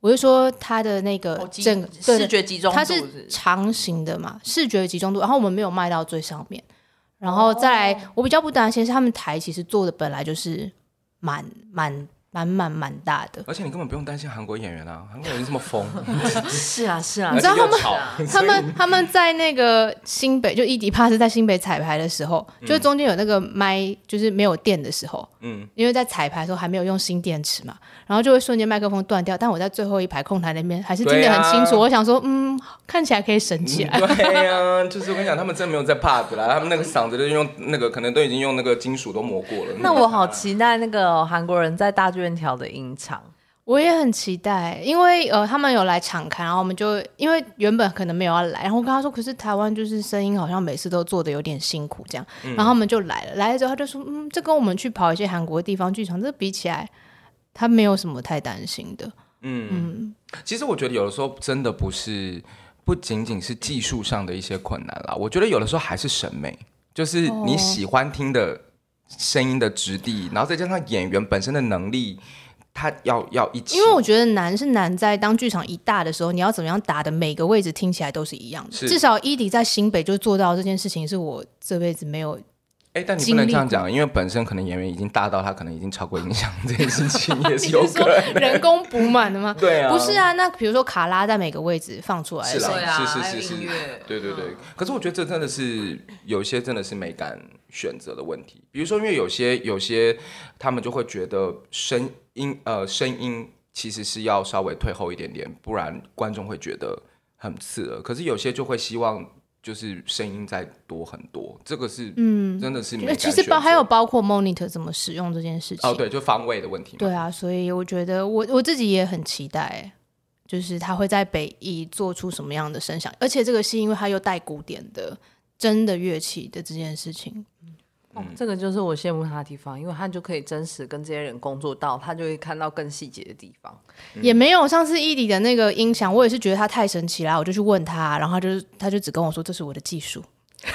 [0.00, 5.20] 我就说它的那个整个视觉集中度，它是长形的嘛，视觉集中度。
[5.20, 6.62] 然后我们没有卖到最上面，
[7.18, 10.70] 然后再来，我比较不担心是他们台其实做的本来就是
[11.20, 12.08] 满满。
[12.30, 15.86] 满满蛮大的，而且你根本不用担心韩国演员啊，韩国演员这么疯。
[16.46, 27.74] 是 啊是啊，你知道他们他们他们在那个新北就伊迪帕斯在新北彩排的时候，就是中间有那个麦就是没有电的时候，嗯，因为在彩排的时候还没有用新电池嘛，
[28.06, 29.36] 然后就会瞬间麦克风断掉。
[29.36, 31.80] 但我在最后一排控台那边还是听得很清楚。
[31.80, 33.98] 我想说，嗯，看起来可以省起来。
[34.06, 39.72] 对呀，就是我跟你讲，他们真的没有在怕的啦，他们那个嗓子都用那个可能都已经用那个金属都磨过了。
[39.78, 42.12] 那我好期待那个韩国人在大。
[42.18, 43.22] 院条的音场，
[43.64, 56.88] 我也很期待，因为呃，他们有来场看，然后我们就因为原本可能没有要来，然后我跟他说，可是台湾就是声音好像每次都做的有点辛苦这样，嗯、然后他们就来了，来了之后他就说，嗯，这跟我们去跑一些韩国地方剧场，这比起来，
[57.52, 59.06] 他没有什么太担心的。
[59.42, 59.68] 嗯。
[59.70, 62.42] 嗯，其实我觉得有的时候真的不是
[62.84, 66.58] 不仅仅是技术上的一些困难啦，我觉得有的时候还是审美，
[66.94, 68.58] 就是你喜欢听的。
[69.16, 72.18] 声音的质地，然后再加上演员本身的能力，
[72.74, 78.88] 他要要一起，因为我觉得难是难在当剧场一大的时候，你要怎么样打的每个位置听起来都是一样的。
[78.88, 82.38] 至少伊迪在新北就做到这件事情，是我这辈子没有。
[82.98, 89.54] 哎，但你不能这样讲，因为本身可能演员已经大到他可能已经超过音响这件事情，也是有 可能人工补满的吗？
[89.58, 90.32] 对啊，不是啊。
[90.32, 93.66] 那比如说卡拉在每个位置放出来的，是啊，是是是是，
[94.06, 94.56] 对对对。
[94.74, 98.64] 可是我觉得这真的是有些真的是美感选择的问题。
[98.72, 100.16] 比如说，因为有些有些
[100.58, 107.00] 他们就会觉得声音呃声音其实是要稍微退后一点点，不然观众会觉得
[107.36, 108.02] 很刺耳。
[108.02, 109.24] 可是有些就会希望。
[109.62, 113.14] 就是声音再多很多，这个是嗯，真的是没。
[113.16, 115.90] 其实包还有包括 monitor 怎么使用这件事情。
[115.90, 116.96] 哦，对，就方位的问题。
[116.96, 119.90] 对啊，所以我觉得我我自己也很期待，
[120.46, 125.16] 就是他会在北艺做出什么样的声响，而且这个是因为他又带古典的
[125.58, 127.44] 真的乐器的这件事情。
[128.14, 133.78] 哦，这个就是我羡慕他的地方，因为他就可以真实跟这些人工作到，他就会看到更细节的地方。
[134.14, 140.24] 嗯、也没有上次伊迪的那个音响，我也是觉得他太神奇了，我就去问他，然后他就他就只跟我说这是我的技术。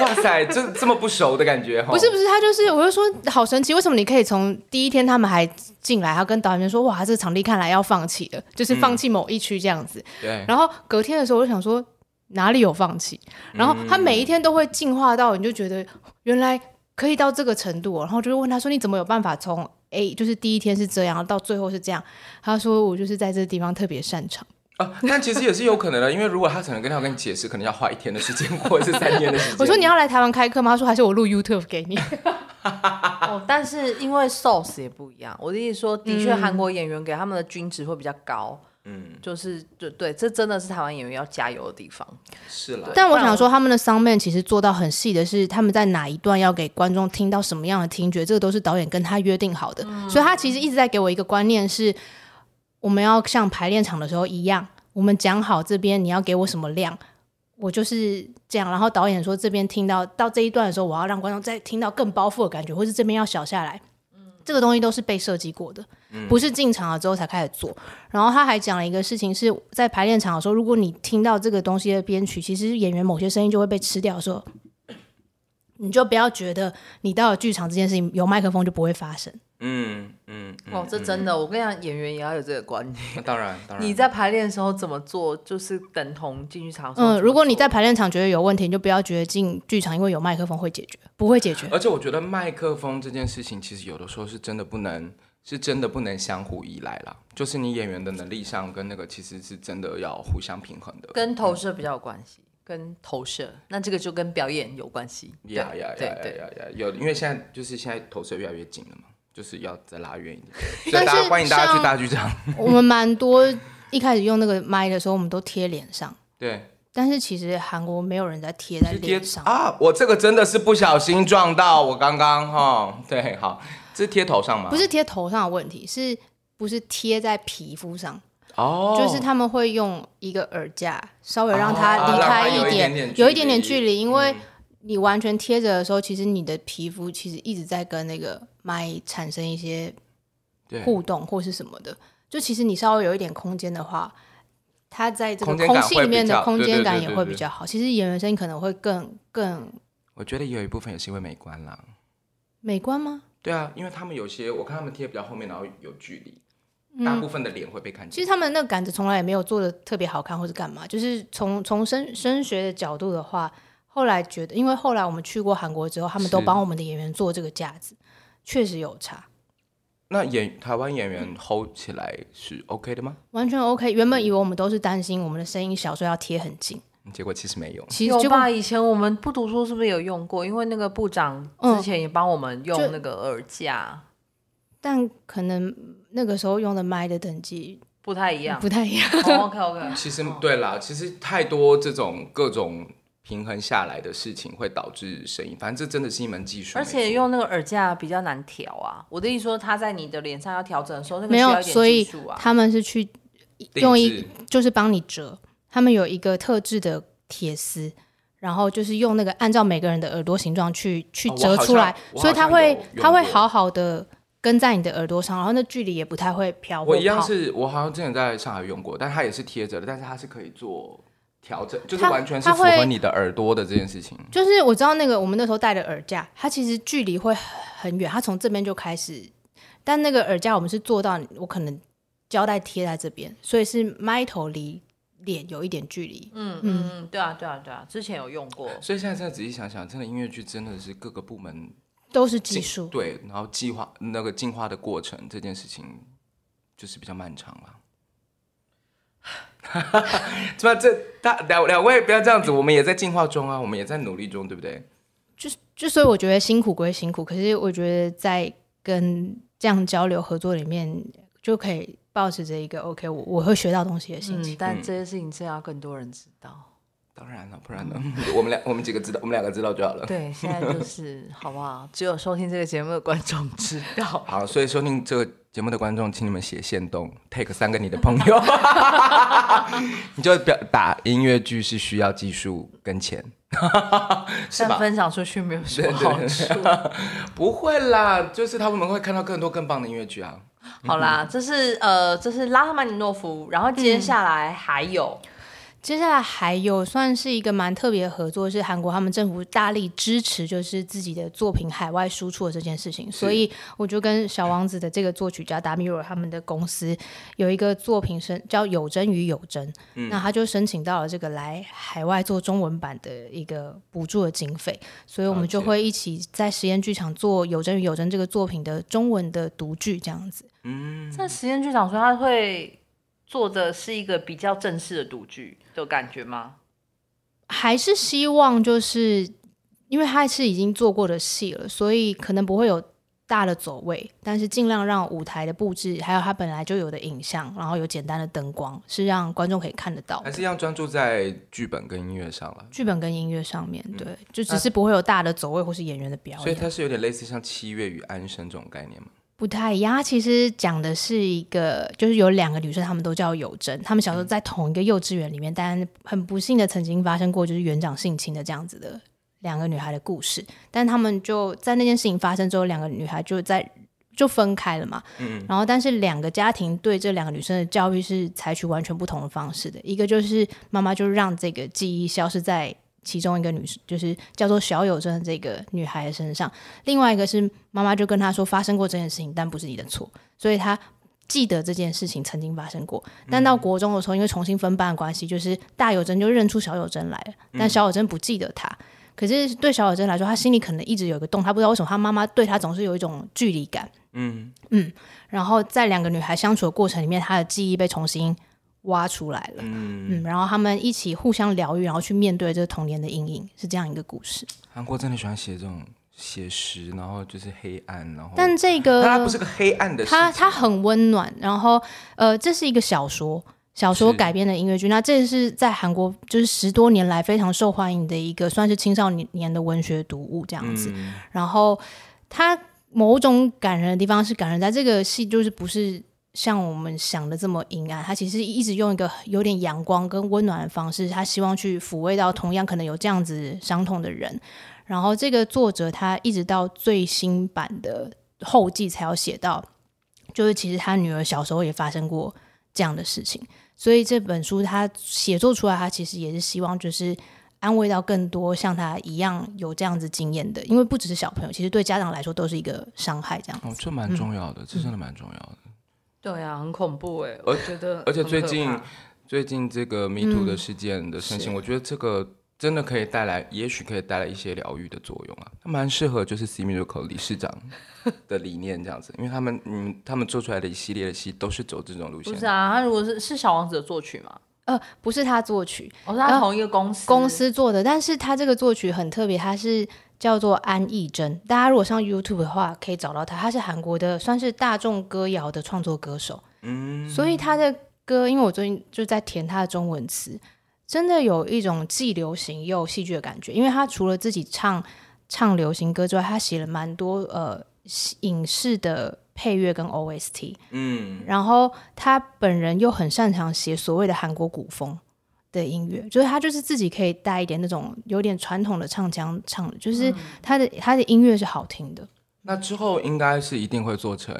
[0.00, 1.80] 哇塞，这这么不熟的感觉？
[1.84, 5.46] 不是不是，他就是我就说好神奇，为什么你可以从第一天他们还
[5.80, 10.00] 进来，他跟导演说哇，这个场地看来要放弃了，就是放弃某一区这样子。
[10.00, 10.44] 嗯、对。
[10.48, 11.82] 然后隔天的时候，我就想说。
[12.28, 13.20] 哪里有放弃？
[13.52, 15.84] 然后他每一天都会进化到，你就觉得
[16.24, 16.60] 原来
[16.96, 17.98] 可以到这个程度。
[18.00, 22.02] 然后就问他说：“你怎么有办法从 A 就是第一天是这样，到最后是这样？”
[22.42, 24.46] 他说：“我就是在这个地方特别擅长。”
[24.78, 29.56] 啊，但其实也是有可能的，因为如果他可能跟他跟你解释，可能要花一天的时间，或者是三天的时间。
[29.60, 30.72] 我说你要来台湾开课吗？
[30.72, 31.96] 他说还是我录 YouTube 给你。
[32.64, 38.58] 哦，但是因为 source 也不一样，我的意思说，的确韩国演员给他们的均值会比较高。
[38.60, 38.73] 嗯，
[39.22, 42.06] 就是就对，这真的是台湾演员要加油的地方。
[42.48, 49.82] 是了，但我想说，他们的 soundman 其实做到很细的是，他们在哪一段要给观众听到什么样的听觉，这个都是导演跟他约定好的。
[49.86, 51.94] 嗯、所以他其实一直在给我一个观念是，
[52.80, 56.98] 我们要像排练场的时候一样，我们讲好这边你要给我什么量，
[57.56, 58.70] 我就是这样。
[58.70, 63.80] 然后导演说这边听到到这一段的时候，我要让观众再听到更包袱的感觉，或是这边要小下来。
[64.44, 65.82] 这个东西都是被设计过的，
[66.28, 67.76] 不是进场了之后才开始做。
[68.10, 74.44] 然后他还讲了一个事情，是在排练场的时候，如果你听到这个东西的编曲，其实演员某些声音就会被吃掉的时候，
[75.78, 79.32] 你就不要觉得你到了剧场这件事情有麦克风就不会发生。
[79.60, 83.24] 嗯嗯，哦，这真的，我跟你讲，演员也要有这个观念。
[83.24, 86.92] 当然，当然，你在排练的时候怎么做，就是等同进剧场。
[86.96, 91.66] 嗯，如果你在排练场觉得有问题，你就不要觉得进剧场因为有麦克风会解决，不会解决。
[91.70, 95.10] 而且我觉得麦克风这件事情，其实有的时候是真的不能，
[95.44, 97.14] 是真的不能相互依赖啦。
[97.34, 102.40] 就是你演员的能力上跟那个其实是真的要互相平衡的，跟投射比较有关系。
[102.64, 105.34] 跟投射，那这个就跟表演有关系。
[105.48, 106.66] 呀呀呀呀呀！
[106.74, 109.04] 有，因为现在就是现在投射越来越紧了嘛。
[109.34, 110.54] 就是要再拉远一点，
[110.84, 112.30] 所以大家欢迎大家去大剧场。
[112.56, 113.44] 我们蛮多
[113.90, 116.14] 一开始用那个麦的时候，我们都贴脸上。
[116.38, 119.76] 对，但是其实韩国没有人在贴在脸上啊。
[119.80, 123.02] 我这个真的是不小心撞到，我刚刚哈。
[123.08, 123.60] 对，好，
[123.94, 124.68] 这是贴头上吗？
[124.68, 126.18] 不是贴头上的问题，是
[126.56, 128.20] 不是贴在皮肤上？
[128.56, 134.34] 哦，就是他们会用一个耳架，稍微让它离开一点，有一点点距离，因为。
[134.86, 139.90] 你完全贴着的时候，其实你的皮肤其实一直在跟那个麦产生一些
[140.84, 141.96] 互动或是什么的。
[142.28, 144.14] 就其实你稍微有一点空间的话，
[144.90, 147.64] 它在这个空气里面的空间感也会比较好。
[147.64, 149.72] 其实演员声音可能会更更。
[150.12, 151.82] 我觉得有一部分也是因为美观啦。
[152.60, 153.22] 美观吗？
[153.44, 158.10] 对啊，因为他们有些我看他们贴比较后面，然后有距离，大部分的脸会被看见。
[158.10, 160.84] 其实他们那个杆子从来也没有做的特别好看，或者干嘛。
[160.86, 163.52] 就是从从声声学的角度的话。
[163.96, 167.94] 后来觉得，因为后来我们去过韩国之后，他们都帮我们的演员做这个架子，
[168.44, 169.24] 确实有差。
[170.08, 173.16] 那演台湾演员 hold 起来是 OK 的吗？
[173.30, 173.92] 完全 OK。
[173.92, 176.82] 原本以为我们都是担心我们的声音小，所以要贴很近。
[177.12, 177.84] 结果其实没有。
[177.88, 178.48] 其实有吧？
[178.48, 180.44] 以前我们不读书是不是有用过？
[180.44, 184.00] 因为那个部长之前也帮我们用那个耳架，嗯，
[184.80, 185.74] 但可能
[186.10, 189.08] 那个时候用的麦的等级不太一样，不太一样。
[189.26, 189.94] Oh, OK OK。
[189.94, 192.86] 其实对啦，其实太多这种各种。
[193.26, 196.78] 平衡下来的事情会导致声音，反正这真的是一门技术。
[196.78, 199.02] 而且用那个耳架比较难调啊。
[199.08, 203.08] 我的意思说，他在你的脸上要调整的时候，那个没有，所以他们是去
[203.76, 205.38] 用一就是帮你折，
[205.74, 207.90] 他们有一个特制的铁丝，
[208.38, 214.06] 然后就是用那个按照每个人的耳朵形状去去折出来，哦、所以它会它会好好的
[214.40, 216.80] 跟在你的耳朵上，然后那距离也不太会飘。
[216.84, 221.00] 我一样是我好像之前在上海用过，但它也是贴着的，但是它是可以做。
[221.46, 224.16] 调整就是完全是符合你的耳朵的这件事情。
[224.30, 227.36] 就是我知道那个我们那时候戴的耳架，它其实距离会
[227.76, 229.22] 很远，它从这边就开始
[229.84, 231.78] 但那个耳架我们是做到我可能
[232.30, 234.80] 胶带贴在这边，所以是麦头离
[235.24, 236.30] 脸有一点距离。
[236.34, 238.70] 嗯嗯嗯，对啊对啊对啊，之前有用过。
[238.80, 241.72] 所以现在再仔细想想，真的音乐剧真的是各个部门
[242.12, 245.84] 都是技术，对，然后计划那个进化的过程这件事情
[246.76, 247.80] 就是比较漫长了。
[250.58, 254.86] 怎 么这大两两位不要这样子，我们也在进化中啊，我们也在努力中，对不对？
[255.36, 261.02] 就就所以我觉得辛苦归辛苦，可是我觉得在跟这样交流合作里面，
[261.42, 264.54] 就可以保持着一个 OK，我我会学到东西的心情。
[264.54, 266.50] 嗯、但这些事情是要更多人知道。
[267.12, 268.00] 当然了，不然呢？
[268.34, 270.06] 我们俩我们几个知道，我们两个知道就好了。
[270.06, 271.88] 对，现在就是好不好？
[271.92, 274.24] 只有收听这个节目的观众知道。
[274.26, 278.42] 好，所以收听这个节目的观众，请你们写线动，take 三个你的朋友，
[280.14, 283.24] 你就表打音乐剧是需要技术跟钱，
[284.50, 284.78] 是吧？
[284.78, 286.54] 分享出去没有什么好处。
[287.34, 290.38] 不会啦，就是他们会看到更多更棒的音乐剧啊。
[290.84, 295.18] 好啦，这是呃，这是拉赫曼尼诺夫，然后接下来还有。
[295.22, 295.28] 嗯
[295.84, 303.12] 接下来还有算是一个蛮特别的合作，是韩国他们政府大力支持，就是自己的作品海外输出的这件事情。
[303.12, 306.96] 所以我就跟小王子的这个作曲家达米尔他们的公司
[307.36, 320.46] 有一个作品申叫有真与有真，嗯，那他就申请到了这个来海外做中文版的一个补助的经费，所以我们就会一起在实验剧场做有真与有真这个作品的中文的读剧这样子。
[320.64, 322.80] 嗯，在实验剧场说他会。
[323.26, 326.56] 做的是一个比较正式的赌剧的感觉吗？
[327.48, 329.26] 还是希望就是
[329.88, 332.80] 因为他是已经做过的戏了，所以可能不会有
[333.26, 340.20] 大的走位，但是尽量让舞台的布置还有他本来就有的影像，然后有简单的灯光，是让观众可以看得到。
[340.20, 342.66] 还是一样专注在剧本跟音乐上了。
[342.70, 346.44] 剧本跟音乐上面，对，嗯、就只是不会有大的走位或是演员的表演。
[346.44, 349.08] 所以它是有点类似像七月与安生这种概念吗？
[349.36, 359.00] 不太一样，他其实讲的是一个，就是有两个女生，她们都叫有真，她们小时候在同一个幼稚园里面，但很不幸的曾经发生过就是园长性侵的这样子的
[359.40, 360.44] 两个女孩的故事。
[360.70, 363.68] 但她们就在那件事情发生之后，两个女孩就在
[364.16, 365.02] 就分开了嘛。
[365.18, 365.44] 嗯。
[365.48, 369.80] 然后，但是两个家庭对这两个女生的教育是采取完全不同的方式的。
[369.82, 372.74] 一个就是妈妈就让这个记忆消失在。
[373.04, 376.50] 其中一个女生就是叫做小友真的这个女孩的身上，
[376.84, 380.78] 另外一个是妈妈就跟她说发生过这件事情，但不是你的错，所以她
[381.28, 383.02] 记得这件事情曾经发生过。
[383.30, 388.68] 但到国中的时候，因为重新分班的关系，就是大友真就认出小友真来了，但小友真不记得她。
[389.16, 393.88] 可是对小友真来说，她心里可能一直有一个洞，她不知道为什么她妈妈对她总是有一种距离感。
[394.12, 394.92] 嗯嗯，
[395.28, 398.36] 然后在两个女孩相处的过程里面，她的记忆被重新。
[398.84, 404.46] 挖出来了，嗯嗯，然后他们一起互相疗愈，然后去面对这个童年的阴影，是这样一个故事。
[404.72, 405.80] 韩国真的喜欢写这种
[406.14, 411.32] 写实，然后就是黑暗，然后但这个它不是个黑暗的，它它很温暖。
[411.40, 411.82] 然后
[412.16, 413.42] 呃，这是一个小说，
[413.74, 414.88] 小说改编的音乐剧。
[414.88, 420.92] 那这是在韩国就是十多年来非常受欢迎的一个算是青少年的文学读物这样子。
[420.94, 421.80] 嗯、然后
[422.28, 422.58] 它
[422.92, 426.02] 某种感人的地方是感人在这个戏就是不是。
[426.34, 434.38] 像我们想的这么阴暗，他其实一直用一个有点阳光跟温暖的方式，他希望去抚慰到同样可能有这样子伤痛的人。
[434.84, 439.64] 然后这个作者他一直到最新版的后记才要写到，
[440.34, 442.34] 就是其实他女儿小时候也发生过
[442.74, 443.40] 这样的事情，
[443.76, 447.16] 所以这本书他写作出来，他其实也是希望就是
[447.60, 453.40] 安慰到更多像他一样有这样子经验的，因为不只是小朋友，其实对家长来说都是一个伤害。
[453.40, 455.58] 这样子哦，这蛮重要的，嗯、这真的蛮重要的。
[456.24, 457.38] 对啊，很恐怖哎！
[457.44, 458.80] 我觉得，而且最近
[459.26, 462.26] 最近这个 Me Too 的事件的盛行，嗯，我觉得这个
[462.58, 465.52] 真的可以带来，也许可以带来一些疗愈的作用啊。
[465.62, 467.54] 它蛮适合就是 C Musical 理事长
[468.26, 472.32] 的理念这样子，因为他们嗯，他们做出来的一系列的戏都是走这种路线。
[472.32, 474.40] 不是啊，他如果是是小王子的作曲吗？
[474.64, 479.86] 呃，不是他作曲，我、哦、是他同一个公司公司做的，但是他这个作曲很特别，他是。
[480.18, 483.36] 叫做安艺珍，大家如果上 YouTube 的话，可以找到他。
[483.36, 486.42] 他是韩国的，算是大众歌谣的创作歌手。
[486.62, 487.74] 嗯，所以他的
[488.04, 490.40] 歌，因为我最近就在填他的中文词，
[490.86, 493.52] 真的有一种既流行又戏剧的感觉。
[493.52, 494.82] 因为他除了自己唱
[495.28, 497.62] 唱流行歌之外，他写了蛮多呃
[498.20, 500.54] 影视的配乐跟 OST。
[500.70, 504.98] 嗯，然后他本人又很擅长写所谓的韩国古风。
[505.60, 510.12] 的音乐，就是他就是自己可以带一点那种有点传统的唱腔唱的，就是
[510.42, 512.06] 他的、嗯、他的音乐是好听的。
[512.42, 514.34] 那之后应该是一定会做成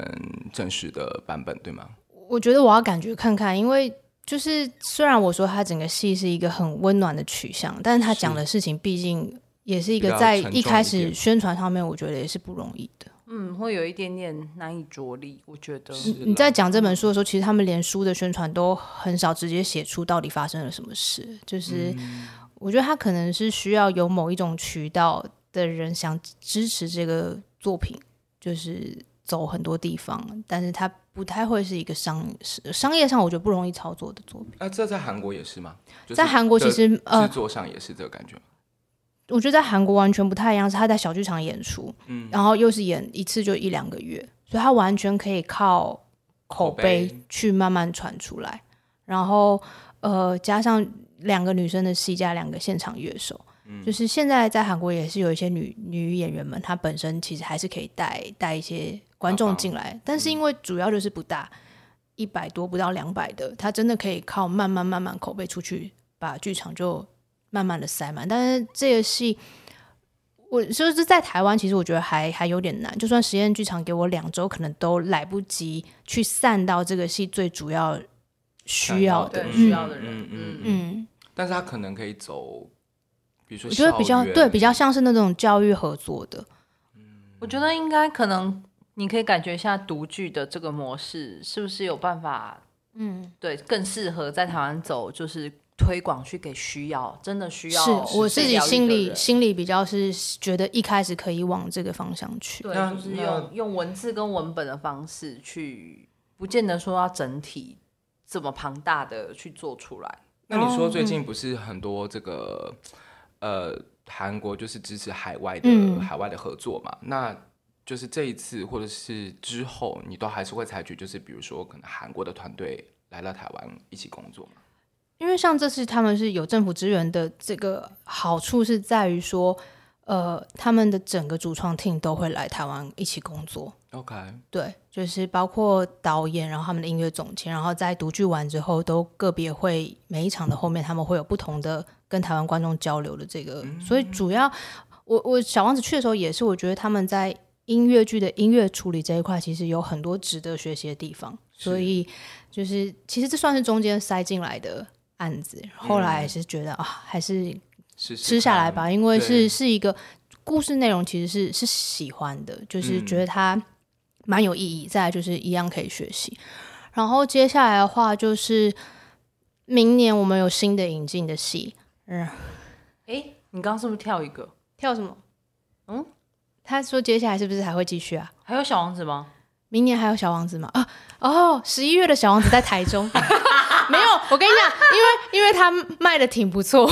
[0.53, 1.87] 正式的版本，对吗？
[2.29, 3.91] 我觉得我要感觉看看，因为
[4.25, 13.07] 就是虽然我说他整个戏是一个很温暖的取向，但是他讲的事情毕竟也是一个在一开始宣传上面，我觉得也是不容易的。
[13.27, 15.93] 嗯，会有一点点难以着力，我觉得。
[16.25, 21.93] 你在讲这本书的时候，其实他们连书的宣传都很少直接写出到底发生了什么事，就是。
[21.97, 27.99] 嗯我觉得他可能是需要有某一种渠道的人想支持这个作品，
[28.39, 32.25] 就是走很多地方，但是他不太会是一个商
[32.71, 34.53] 商业上我觉得不容易操作的作品。
[34.57, 35.75] 那、啊、这在韩国也是吗？
[36.07, 38.37] 就是、在韩国其实呃制作上也是这个感觉。
[39.29, 44.17] 我觉得在韩国完全不太一样，是他在小剧场演出，嗯，然后又是演一次就一两个月，
[44.49, 45.99] 所以他完全可以靠
[46.47, 48.61] 口碑去慢慢传出来，
[49.05, 49.61] 然后
[49.99, 50.85] 呃加上。
[51.19, 61.49] 两个女生的戏加两个现场乐手，嗯，就是现在在韩国也是有一些女女演员们，她本身其实还是可以带带一些观众进来，但是因为主要就是不大，
[62.15, 67.03] 一百多不到两百的，她真的可以靠慢慢慢慢口碑出去，把剧场就
[67.55, 68.27] 慢慢的塞满。
[68.27, 69.37] 但是这个戏，
[70.49, 77.97] 我就是在台湾，其实我觉得还还有点难，就算实验剧场给我两周，可能都来不及去散到这个戏最主要
[78.65, 81.07] 需要的需要的人，嗯嗯嗯。
[81.33, 82.67] 但是他可能可以走，
[83.47, 86.43] 比如说，我觉得比较对，比较像是那种教育合作的。
[86.97, 87.01] 嗯，
[87.39, 88.61] 我觉得应该可能
[88.95, 92.61] 你可以感觉一下独剧的这个模式是不是有办法，
[92.93, 97.83] 嗯，对，更适合在台湾走，就是推广去给需要真的需要。
[97.83, 106.07] 是我自己心里心里比较是觉得一开始可以往这个方向去，对，就是用用文字跟文本的方式去，
[106.37, 107.77] 不见得说要整体
[108.25, 110.19] 这么庞大的去做出来。
[110.47, 112.73] 那你说最近不是很多这个、
[113.39, 116.95] 嗯、呃韩国就是支持海外的、嗯、海外的合作嘛？
[117.01, 117.35] 那
[117.85, 124.61] 就是这一次或者是之后，你都还是会采取就是比如说可能韩国的团队来到台湾一起工作吗？
[125.17, 129.57] 因为像这次他们是有政府支援的，这个好处是在于说，
[130.05, 133.73] 呃，他们的整个主创 team 都会来台湾一起工作。
[133.91, 134.13] OK，
[134.49, 143.61] 对，就是包括导演，然后他们的音乐总监，然后在独剧完之后，都个别会每一场的后面，他们会有不同的跟台湾观众交流的这个。
[143.63, 144.51] 嗯、所以主要，
[145.05, 147.33] 我我小王子去的时候也是，我觉得他们在
[147.65, 151.37] 音乐剧的音乐处理这一块，其实有很多值得学习的地方。
[151.57, 152.05] 所以
[152.51, 154.85] 就是其实这算是中间塞进来的
[155.17, 157.57] 案子，后来是觉得、嗯、啊，还是
[157.97, 159.95] 吃下来吧，因为是是一个
[160.43, 163.61] 故事内容，其实是是喜欢的，就是觉得它。
[164.27, 166.35] 蛮有意义，再来就是一样可以学习。
[166.93, 168.73] 然后接下来的话就是
[169.65, 171.75] 明年我们有新的引进的戏。
[172.07, 172.27] 嗯，
[173.05, 174.49] 哎，你刚刚是不是跳一个？
[174.77, 175.15] 跳什么？
[175.89, 176.03] 嗯，
[176.63, 178.31] 他说接下来是不是还会继续啊？
[178.43, 179.27] 还有小王子吗？
[179.69, 180.71] 明年还有小王子吗？
[180.73, 180.89] 啊
[181.19, 183.07] 哦，十一月的小王子在台中。
[183.91, 186.89] 没有，我跟你讲，因为因为他卖的挺不错，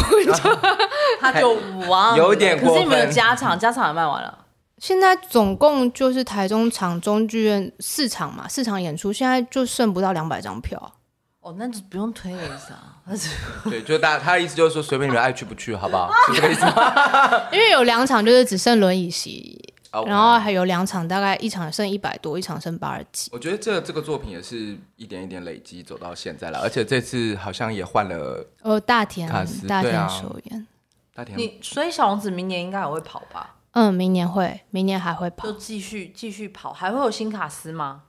[1.19, 1.53] 他就
[1.87, 2.75] 哇，有点过分。
[2.75, 4.39] 可是你们有加场，加场也卖完了。
[4.79, 10.91] 现在总共就是台中场中剧院四场嘛，四场演出，现在就剩不到两百张票。
[11.39, 12.99] 哦，那就不用推了意思啊？
[13.69, 16.09] 对，就大他的意思就是说，随便你们爱去不去，好不好？
[16.27, 17.41] 是这个意思吗？
[17.51, 19.61] 因为有两场就是只剩轮椅席
[19.93, 20.07] ，Okay.
[20.07, 23.29] 然后还有两场大概一场剩一百多，一场剩八十几。
[23.31, 29.29] 我觉得这这个作品也是一点一点累积走到现在了，而且这次好像也换了哦，大田
[29.67, 30.67] 大田首演，啊、
[31.15, 33.55] 大田你所以小王子明年应该也会跑吧？
[33.71, 38.03] 嗯，明年会，明年还会跑，就继续继续跑，还会有新卡司吗？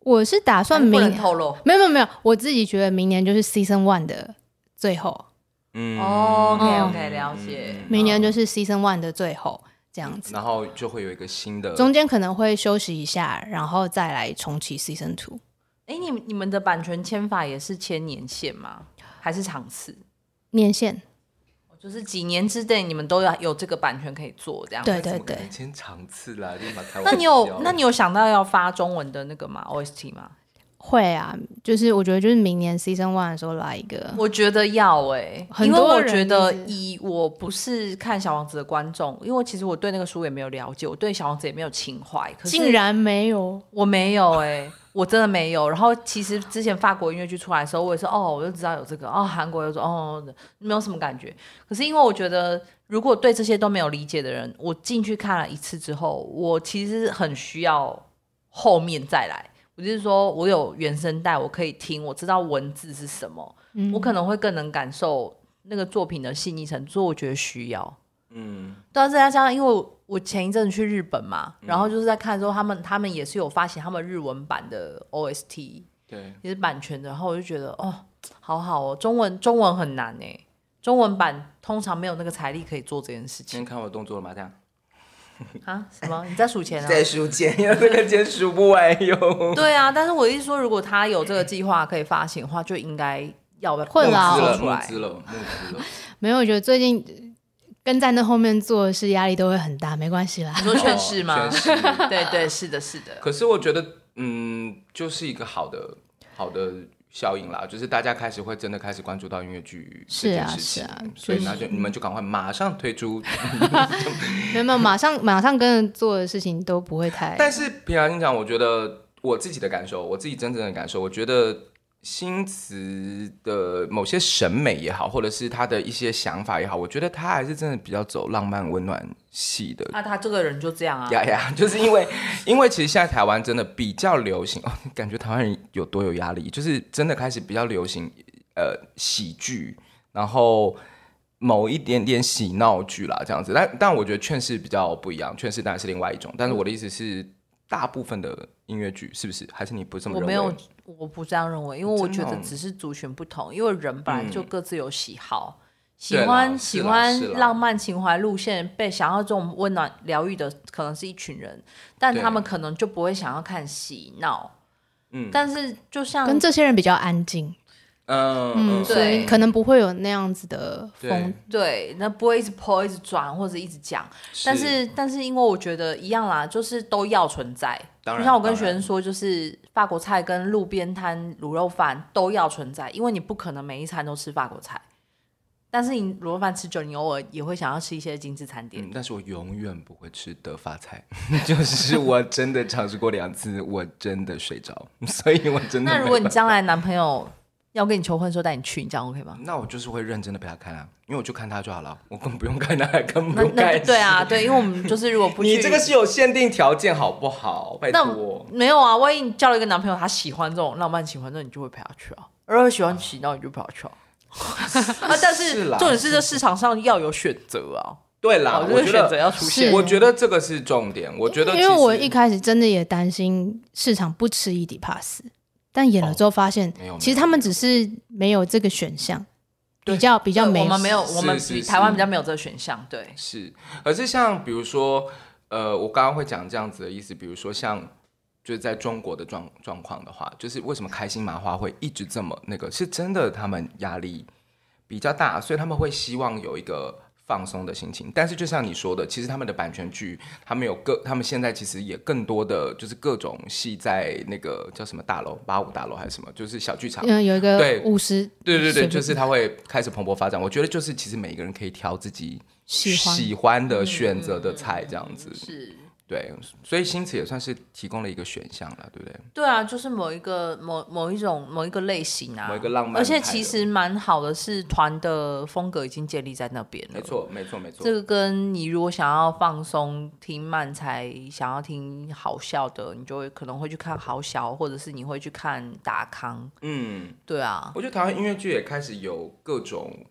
[0.00, 4.34] 我是打算明年透露，没有没有没有，我自己觉得明年就是 season one 的
[4.76, 5.26] 最后，
[5.72, 9.62] 嗯，OK OK，了解，明年就是 season one 的最后
[9.94, 15.38] 这样子，然后就会有一个新的，中间可能会休息一下，然后再来重启 season two。
[15.86, 18.82] 哎，你你们的版权签法也是签年限吗？
[19.20, 19.96] 还是场次？
[20.50, 21.00] 年限。
[21.78, 24.82] 就是几年之内，你们都要有这个版权可以做这样。
[24.82, 27.02] 对对对，签场次啦，立马开。
[27.04, 30.30] 那你有那你有想到要发中文的那个吗？OST 吗？
[30.86, 34.12] 会啊，就是我觉得就是明年 Season One 的时候来一个。
[34.18, 42.30] 我觉得要哎、欸，因为我觉得以我不是看小王子的观众，因为其实我对那个书也没有了解，我对小王子也没有情怀。
[42.44, 43.58] 竟然没有？
[43.70, 44.72] 我没有哎、欸。
[44.92, 50.22] 我真的没有，然后其实之前法国音乐剧出来的时候，我也是哦，我就知道有这个哦，韩国又说哦，
[50.58, 51.34] 没有什么感觉。
[51.68, 58.00] 可是因为我觉得，如果对这些都没有理解的人，我进去看了一次之后，我其实很需要
[58.50, 59.44] 后面再来。
[59.76, 67.96] 我就是说我有原声带，我可以听，我知道文字是什么，嗯、我可能会更能感受那个作品的细腻程度，所以我觉得需要。
[68.30, 77.94] 嗯，对啊，再加上因为我前一阵去日本嘛，嗯、然后就是在看的时候，他们他们也是有发行他们日文版的 OST，对，也是版权的，然后我就觉得哦，
[78.40, 80.38] 好好哦，中文中文很难哎，
[80.82, 83.46] 中文版通常没有那个财力可以做这件事情。
[83.46, 84.34] 今天看我动作了吗？
[84.34, 84.52] 这样，
[85.64, 85.84] 啊？
[85.90, 86.24] 什么？
[86.28, 86.88] 你在数钱啊？
[86.88, 89.54] 在数钱，因为这个钱数不完哟。
[89.54, 93.28] 对啊，但是我意思说，如果他有这个计划可以发行的话，就应该
[93.60, 95.22] 要 困扰了，募资了，募
[95.68, 95.82] 资了。
[96.18, 97.04] 没有，我觉得最近。
[97.84, 100.54] 跟在那后面做的事，压力都会很大，没关系啦。
[100.56, 101.50] 你说劝世吗？
[102.08, 103.12] 对对，是的，是的。
[103.20, 103.84] 可是我觉得，
[104.16, 105.98] 嗯，就是一个好的
[106.34, 106.72] 好的
[107.14, 113.22] 效应啦，就是大家开始会真的开始关注到音乐剧是啊，是啊，所以那就你们就赶快马上推出，
[114.52, 117.36] 没有没有，马上马上跟着做的事情都不会太。
[117.38, 121.56] 但是平常心讲，我觉得我自己的感受，我自己真正的感受，我觉得。
[122.04, 129.88] 新词的某些审美也好，或者是他的一些想法也好，我觉得他还是真的比较走浪漫温暖系的。
[129.90, 131.10] 那、啊、他这个人就这样啊？
[131.10, 132.06] 呀 呀，就是因为，
[132.44, 138.12] 因为其实现在台湾真的比较流行哦，感觉台湾人有多有压力，就是真的开始比较流行
[138.54, 139.74] 呃喜剧，
[140.12, 140.76] 然后
[141.38, 143.52] 某一点点喜闹剧啦这样子。
[143.54, 146.32] 但但我觉得劝世比较不一样，劝世当然是另外一种。
[146.36, 147.26] 但是我的意思是。
[147.66, 149.48] 大部分的音乐剧是不是？
[149.50, 150.38] 还是你不这么认为？
[150.38, 155.64] 我没有，我不这样认为，因为我觉得只是族群不同，因为人本来就各自有喜好，嗯、
[155.96, 161.62] 喜欢喜欢浪漫情怀路线，被想要这种温暖疗愈的，可能是一群人，
[161.98, 164.50] 但他们可能就不会想要看喜闹。
[165.10, 167.54] 嗯，但是就像跟这些人比较安静。
[168.06, 174.06] 嗯嗯，对，可能不会有那样子的风，对，那不会一直抛、一直转或者一直讲，
[174.44, 177.80] 但是但是因为我觉得一样啦，就是都要存在。
[178.04, 184.78] 就像我跟学生说，就是法国菜跟路边摊卤肉饭都要存在，因为你不可能每一餐都吃法国菜，
[185.70, 188.86] 但是你卤肉饭吃久，你偶尔也会想要吃一些精致餐点。
[188.92, 191.02] 但是我永远不会吃德法菜，
[191.46, 195.90] 就是我真的尝试过两次，我真的睡着，所以我真的。
[195.90, 197.26] 那如果你将来男朋友？
[197.74, 199.36] 要跟你求婚的时候带你去，你这样 OK 吗？
[199.40, 203.82] 那我就是会认真的陪他看啊，因为我就看他就好了，我根本不用看他，根本不用看。
[203.84, 207.76] 对啊，对，因为我们就是如果不去， 你这个是有限定条件，好不好？
[207.80, 208.46] 拜托。
[208.52, 212.28] 没有啊，万一你交了一个男朋友，他喜欢这种浪漫情怀，那你就会陪他去啊。
[212.46, 213.92] 如果喜欢洗脑，你就陪他去啊。
[215.10, 217.98] 啊，但是重点是这市场上要有选择啊。
[218.20, 221.12] 对啦，我觉得选择要出现，我觉得这个是重点。
[221.18, 225.22] 我觉得，因为我一开始真的也担心市场不吃伊底帕斯。
[225.74, 229.26] 但演了之后发现，其实他们只是没有这个选项，
[229.84, 230.60] 比较比较没。
[230.60, 233.12] 我们没有，我们比台湾比较没有这个选项，对。
[233.16, 233.52] 是，
[233.82, 235.10] 而是像比如说，
[235.48, 237.80] 呃，我刚刚会讲这样子的意思，比如说像
[238.44, 244.24] 就是在中国的状状况的话，就是为什么开心麻花会一直这么那个，是真的他们压力
[244.86, 247.03] 比较大，所以他们会希望有一个。
[247.26, 257.80] 放松的心情，但是就像你说的，其实他们的版权剧，他们有各，他们现在其实也更多的就是各种戏在那个叫什么大楼，八五大楼还是什么，就是小剧场，嗯，有一个对。
[257.80, 260.40] 五十，对对对，就是他会开始蓬勃发展。
[260.40, 263.64] 我觉得就是其实每一个人可以挑自己喜欢喜欢。
[263.64, 265.76] 的选择的菜这样子，嗯、是。
[266.14, 269.20] 对，所以新词也算是提供了一个选项了，对不对？
[269.34, 273.02] 对啊，就是某一个某某一种某一个类型啊，某一个浪漫。
[273.02, 276.94] 而且其实蛮好的是，团的风格已经建立在那边了。
[276.94, 277.82] 没错，没错，没错。
[277.82, 286.48] 这个跟你如果想要放松听慢才，想要听好笑的，你就会可能会去看好小，或者是你会去看达康。
[286.62, 287.72] 嗯，对啊。
[287.74, 290.06] 我觉得台湾音乐剧也开始有各种。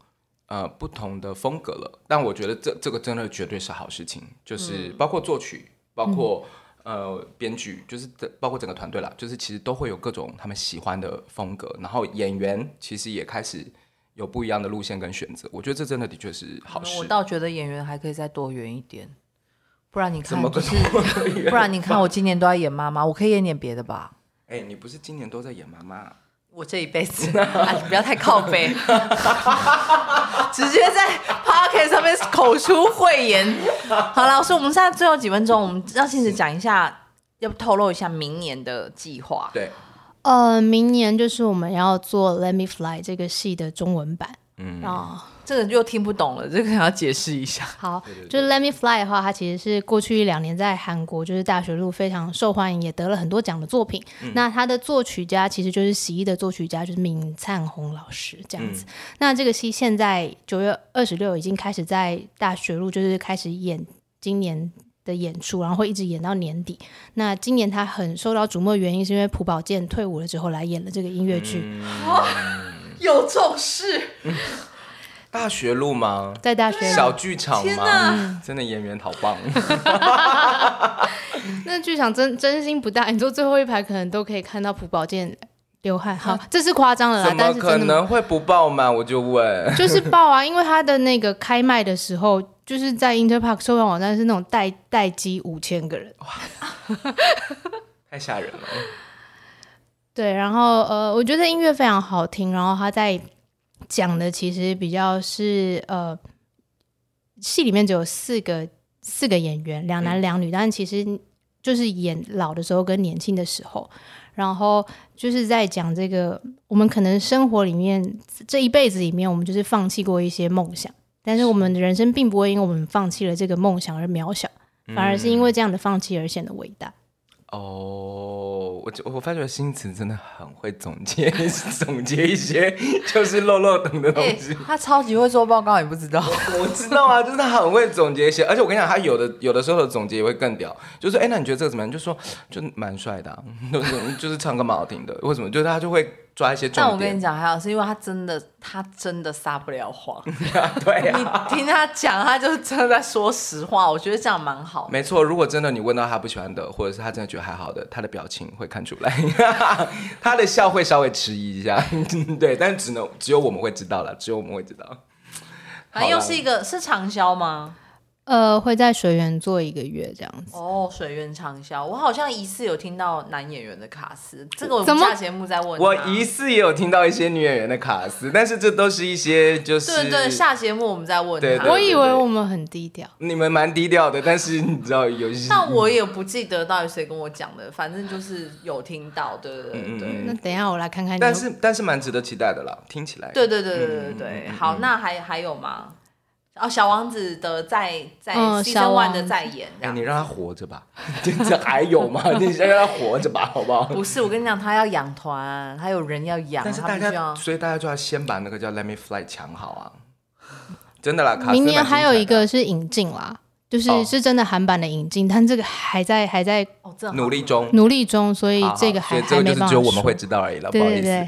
[0.47, 6.45] 呃，不同的风格了，但我觉得这这个真的绝对是好事情，就是包括作曲，嗯、包括
[6.83, 8.07] 呃编剧，就是
[8.39, 13.65] 包括整个团队啦，就是其实都会有各种他们喜欢的风格，然后演员其实也开始
[14.15, 16.99] 有不一样的路线跟选择，我觉得这真的的确是好事。
[16.99, 19.09] 我倒觉得演员还可以再多元一点，
[19.91, 20.75] 不然你看，就 是
[21.49, 24.17] 不然你看我今年都在演妈妈，我可以演点别的吧？
[24.47, 26.11] 哎、欸，你不是今年都在演妈妈？
[26.55, 28.67] 我这一辈子， 啊，不要太靠背，
[30.51, 33.57] 直接在 Podcast 上面口出秽言。
[34.13, 36.95] 好，老师，我们现在最后几分钟，我们让信子讲一下，
[37.39, 39.49] 要不透露一下明年的计划？
[39.51, 39.71] 对，
[40.21, 45.25] 呃，明年就是我们要做《Let Me Fly》这个戏的中文版，嗯啊。
[45.45, 47.67] 这个就听不懂了，这个要解释一下。
[47.77, 54.01] 好，就是 Let Me Fly 的话，它其实是过去一两年在韩国就是大学路非常受欢迎，也得了很多奖的作品。
[54.21, 58.85] 嗯、那它的作曲家其实就是喜艺的作曲家，就是闵灿红老师这样子。
[58.85, 63.85] 嗯、那这个戏现在九月二十六已经开始在大学路就是开始演
[64.21, 64.71] 今年
[65.03, 66.79] 的演出，然后会一直演到年底。
[67.15, 71.61] 那今年他很受到瞩目的原因，是因为朴宝剑退伍了之后来演了这个音乐剧。
[71.63, 71.83] 嗯、
[72.99, 74.01] 有这种事？
[75.33, 76.33] 嗯大学路吗？
[76.41, 77.83] 在大学小剧场吗？
[77.83, 79.35] 哪真的演员好棒！
[81.65, 85.35] 那剧场真真心不大，你坐最后一排可能都可以看到朴宝剑
[85.81, 86.15] 流汗。
[86.15, 88.93] 好，这是夸张了啦，怎么可能会不爆满？
[88.93, 90.45] 我就问，就是爆啊！
[90.45, 96.27] 因为他的那个开卖的时候，就是在 Interpark 售票网站是那种待待机五千个人，哇，
[98.09, 98.59] 太吓人了。
[100.13, 103.19] 对，然后呃，我觉得音乐非常好听，然后他在
[103.93, 106.17] 讲的其实比较是呃，
[107.39, 108.67] 戏里面只有四个
[109.03, 111.05] 四个演员，两男两女，嗯、但其实
[111.61, 113.87] 就是演老的时候跟年轻的时候，
[114.33, 114.83] 然后
[115.15, 118.03] 就是在讲这个我们可能生活里面
[118.47, 120.91] 这一辈子里面，我们就是放弃过一些梦想，
[121.21, 124.49] 但是我们的人生并不会因为我们放弃了这个梦想而渺小，
[124.87, 126.91] 反而是因为这样的放弃而显得伟大。
[127.53, 131.29] 哦，我我发觉新词真的很会总结，
[131.77, 132.75] 总结一些
[133.13, 134.53] 就是漏漏等的东西。
[134.53, 136.23] 欸、他超级会做报告，你不知道？
[136.59, 141.91] 我知道啊，就是他很会总结一些，而且我跟你讲，他有的有的时候的总结也会更屌，就是哎、欸，那你觉得这个怎么样？
[141.91, 142.17] 就说
[142.49, 145.49] 就蛮帅的、啊， 就是就是唱歌蛮好听的，为什么？
[145.51, 146.11] 就是他就会。
[146.35, 150.21] 抓一些重点，但我跟你讲，还好是因为他真的，他真的撒不了谎。
[150.83, 153.89] 对啊，你听他讲，他就是真的在说实话。
[153.89, 154.89] 我觉得这样蛮好。
[154.91, 159.15] 没错，如果真的你问到他不喜欢的，或者是他真的觉得还好的，他的表情会看出来，
[160.21, 161.83] 他的笑会稍微迟疑一下。
[162.39, 164.85] 对，但是只能只有我们会知道了，只有我们会知道。
[165.91, 167.75] 反正又是一个是长销吗？
[168.25, 170.55] 呃，会在水源做一个月这样子。
[170.55, 175.77] 哦，水源长销，我好像疑似有听到男演员的卡斯，这个我们下节目再问。
[175.79, 179.91] 我疑似也有听到一些女演员的卡斯，但是这都是一些就是。
[179.91, 181.41] 对对，下节目我们再问。
[181.41, 183.05] 对对，我以为我们很低调。
[183.17, 185.47] 你们蛮低调的，但是你知道有些。
[185.49, 190.23] 但我也不记得到底谁跟我讲的，反正就是有听到，对对对对。
[190.25, 191.19] 那等一下我来看看。
[191.19, 193.29] 但是但是蛮值得期待的啦，听起来。
[193.33, 195.93] 对对对对对对，好，那还还有吗？
[196.59, 200.83] 哦，小王子的在在 season one 的在演，哎，你让他活着吧，
[201.23, 202.21] 这还有吗？
[202.39, 203.85] 你先让他活着吧，好不好？
[203.85, 209.91] 不是，我跟你讲，他要养团，还有人要养，但是大家，所以大家就要先把那个叫 Let Me Fly 抢好啊！
[211.01, 213.35] 真的啦，明年还有一个是引进啦，
[213.67, 216.65] 就是是真的韩版的引进，但这个还在还在
[217.15, 221.09] 努力中，努力中，所以这个还还没办法，只有我们会知道而已了，不好意思。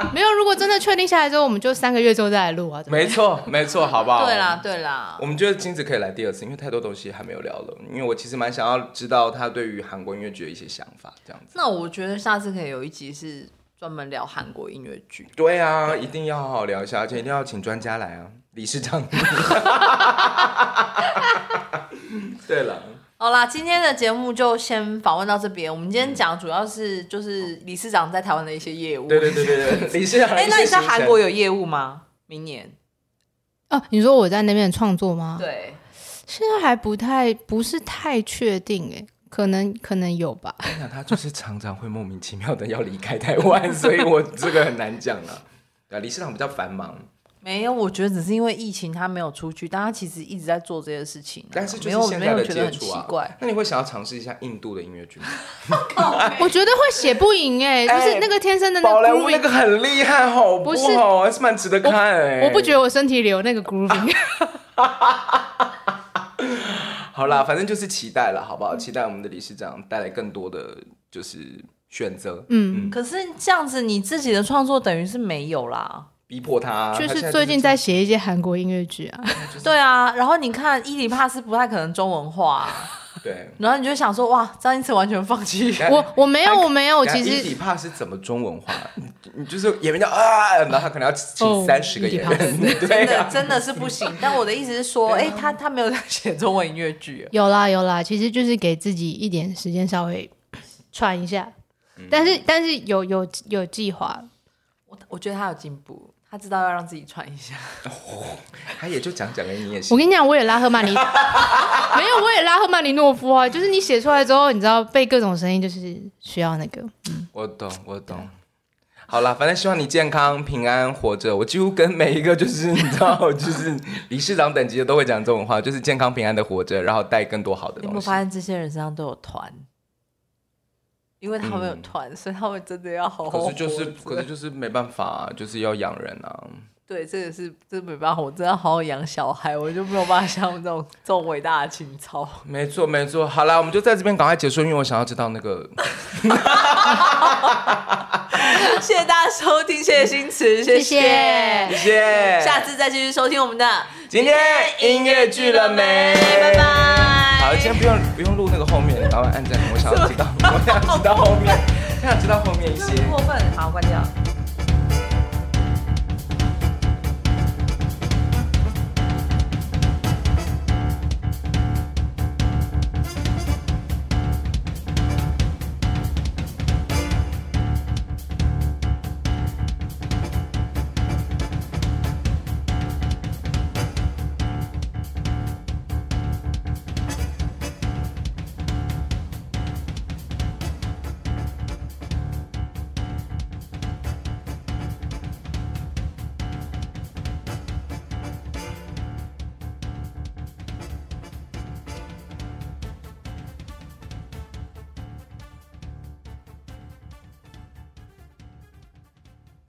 [0.12, 2.82] 没有，如果真的确定下来之后，我们就三个月之后再来录啊。
[2.86, 4.24] 没错，没错，好不好？
[4.24, 5.16] 对啦，对啦。
[5.20, 7.76] 我们觉得金子可以来第二次，因为太多东西还没有聊了。
[7.90, 11.52] 因为我其实蛮想要知道他对于韩国音乐剧的一些想法，这样子。
[11.54, 13.48] 那我觉得下次可以有一集是
[13.78, 15.28] 专门聊韩国音乐剧。
[15.36, 19.02] 对啊，对一定要好好聊一下，而且一定要请专家来啊，理事长。
[22.48, 22.82] 对了。
[23.22, 25.70] 好啦，今天的节目就先访问到这边。
[25.70, 29.06] 我们今天讲主要是就是理事长在台湾的一些业务。
[29.06, 30.30] 对对对对对， 理事长。
[30.30, 32.04] 哎、欸，那你在韩国有业务吗？
[32.24, 32.72] 明年？
[33.68, 35.36] 哦，你说我在那边创作吗？
[35.38, 35.74] 对，
[36.26, 40.54] 现在还不太不是太确定哎，可能可能有吧。
[40.58, 45.42] 我想他就是常常会莫名其妙的要离开台湾， 所以我这个很难讲了。
[45.90, 46.98] 对，理事长比较繁忙。
[47.42, 51.44] 没有，我觉得只是因为疫情，他没有出去，但他其实一直在做这些事情。
[51.50, 53.06] 但是就是现在的接触啊，
[53.40, 55.26] 那你会想要尝试一下印度的音乐剧吗？
[56.38, 58.94] 我觉得会写不赢哎，就是那个天生的那个。
[58.94, 61.22] 宝莱坞那个很厉害，好不好？
[61.22, 62.42] 还是蛮值得看哎。
[62.42, 64.14] 我不觉得我身体里有那个 grooving。
[67.12, 68.76] 好啦，反正就是期待了，好不好？
[68.76, 70.76] 期待我们的理事长带来更多的
[71.10, 71.38] 就是
[71.88, 72.44] 选择。
[72.48, 76.06] 嗯，可是这样子，你自己的创作等于是没有啦。
[76.30, 79.24] 逼迫他，就是最近在写一些韩国音乐剧啊。
[79.64, 82.68] 对啊，然后你看伊里帕斯不太可能中文化，
[83.20, 83.50] 对。
[83.58, 85.76] 然后你就想说，哇，张英慈完全放弃。
[85.90, 88.72] 我我没有我没有，其实伊里帕斯怎么中文化？
[89.34, 92.38] 你就是演员叫啊，然后他可能要请三十个演员，
[92.78, 94.08] 真的真的是不行。
[94.20, 97.26] 但我的意思是说，哎，他他没有在写中文音乐剧。
[97.32, 100.30] 有啦有啦，其实就是给自己一点时间稍微
[100.92, 101.52] 喘一下，
[102.08, 104.22] 但是但是有有有计划。
[104.86, 106.09] 我我觉得他有进步。
[106.30, 107.54] 他知道要让自己喘一下，
[107.86, 107.90] 哦，
[108.78, 109.92] 他也就讲讲而已，你也行。
[109.94, 113.48] 我跟你讲，我也拉赫曼尼， 没有，我也拉赫曼尼诺夫啊。
[113.48, 116.80] 就是你写出来之后，你知道被各种声音，就是需要那个。
[117.10, 118.28] 嗯，我懂，我懂。
[119.06, 121.36] 好了，反正希望你健康平安活着。
[121.36, 123.76] 我几乎跟每一个就是你知道， 就是
[124.08, 127.86] 理事长等级的都会讲这种话，就是健康平安的活着，然后带更多好的东西。
[127.88, 129.52] 你有没有发现这些人身上都有团？
[131.20, 133.30] 因为他们有团，嗯、所以他们真的要好好。
[133.30, 136.44] 可是就是，可是就是没办法、啊，就是要养人啊。
[136.88, 142.28] 对，这也是这没办法，我真的好好养小孩，我就没有办法像这种这种伟大的情操。
[142.44, 143.28] 没错，没错。
[143.28, 145.70] 好了，我们就在这边赶快结束，因为我想要知道那个。
[148.80, 152.40] 谢谢大家收听，谢谢新词，谢谢，谢谢。
[152.40, 153.64] 下次再继续收听我们的
[154.08, 154.36] 今天
[154.80, 156.14] 音乐剧了没？
[156.40, 157.09] 拜拜。
[157.40, 161.58] 好，今天不用不用录那个后面，老板按赞，我想要知道，我想知道后面。
[162.02, 163.02] 他想知道后面一些。
[163.04, 163.98] 过分，好，关掉。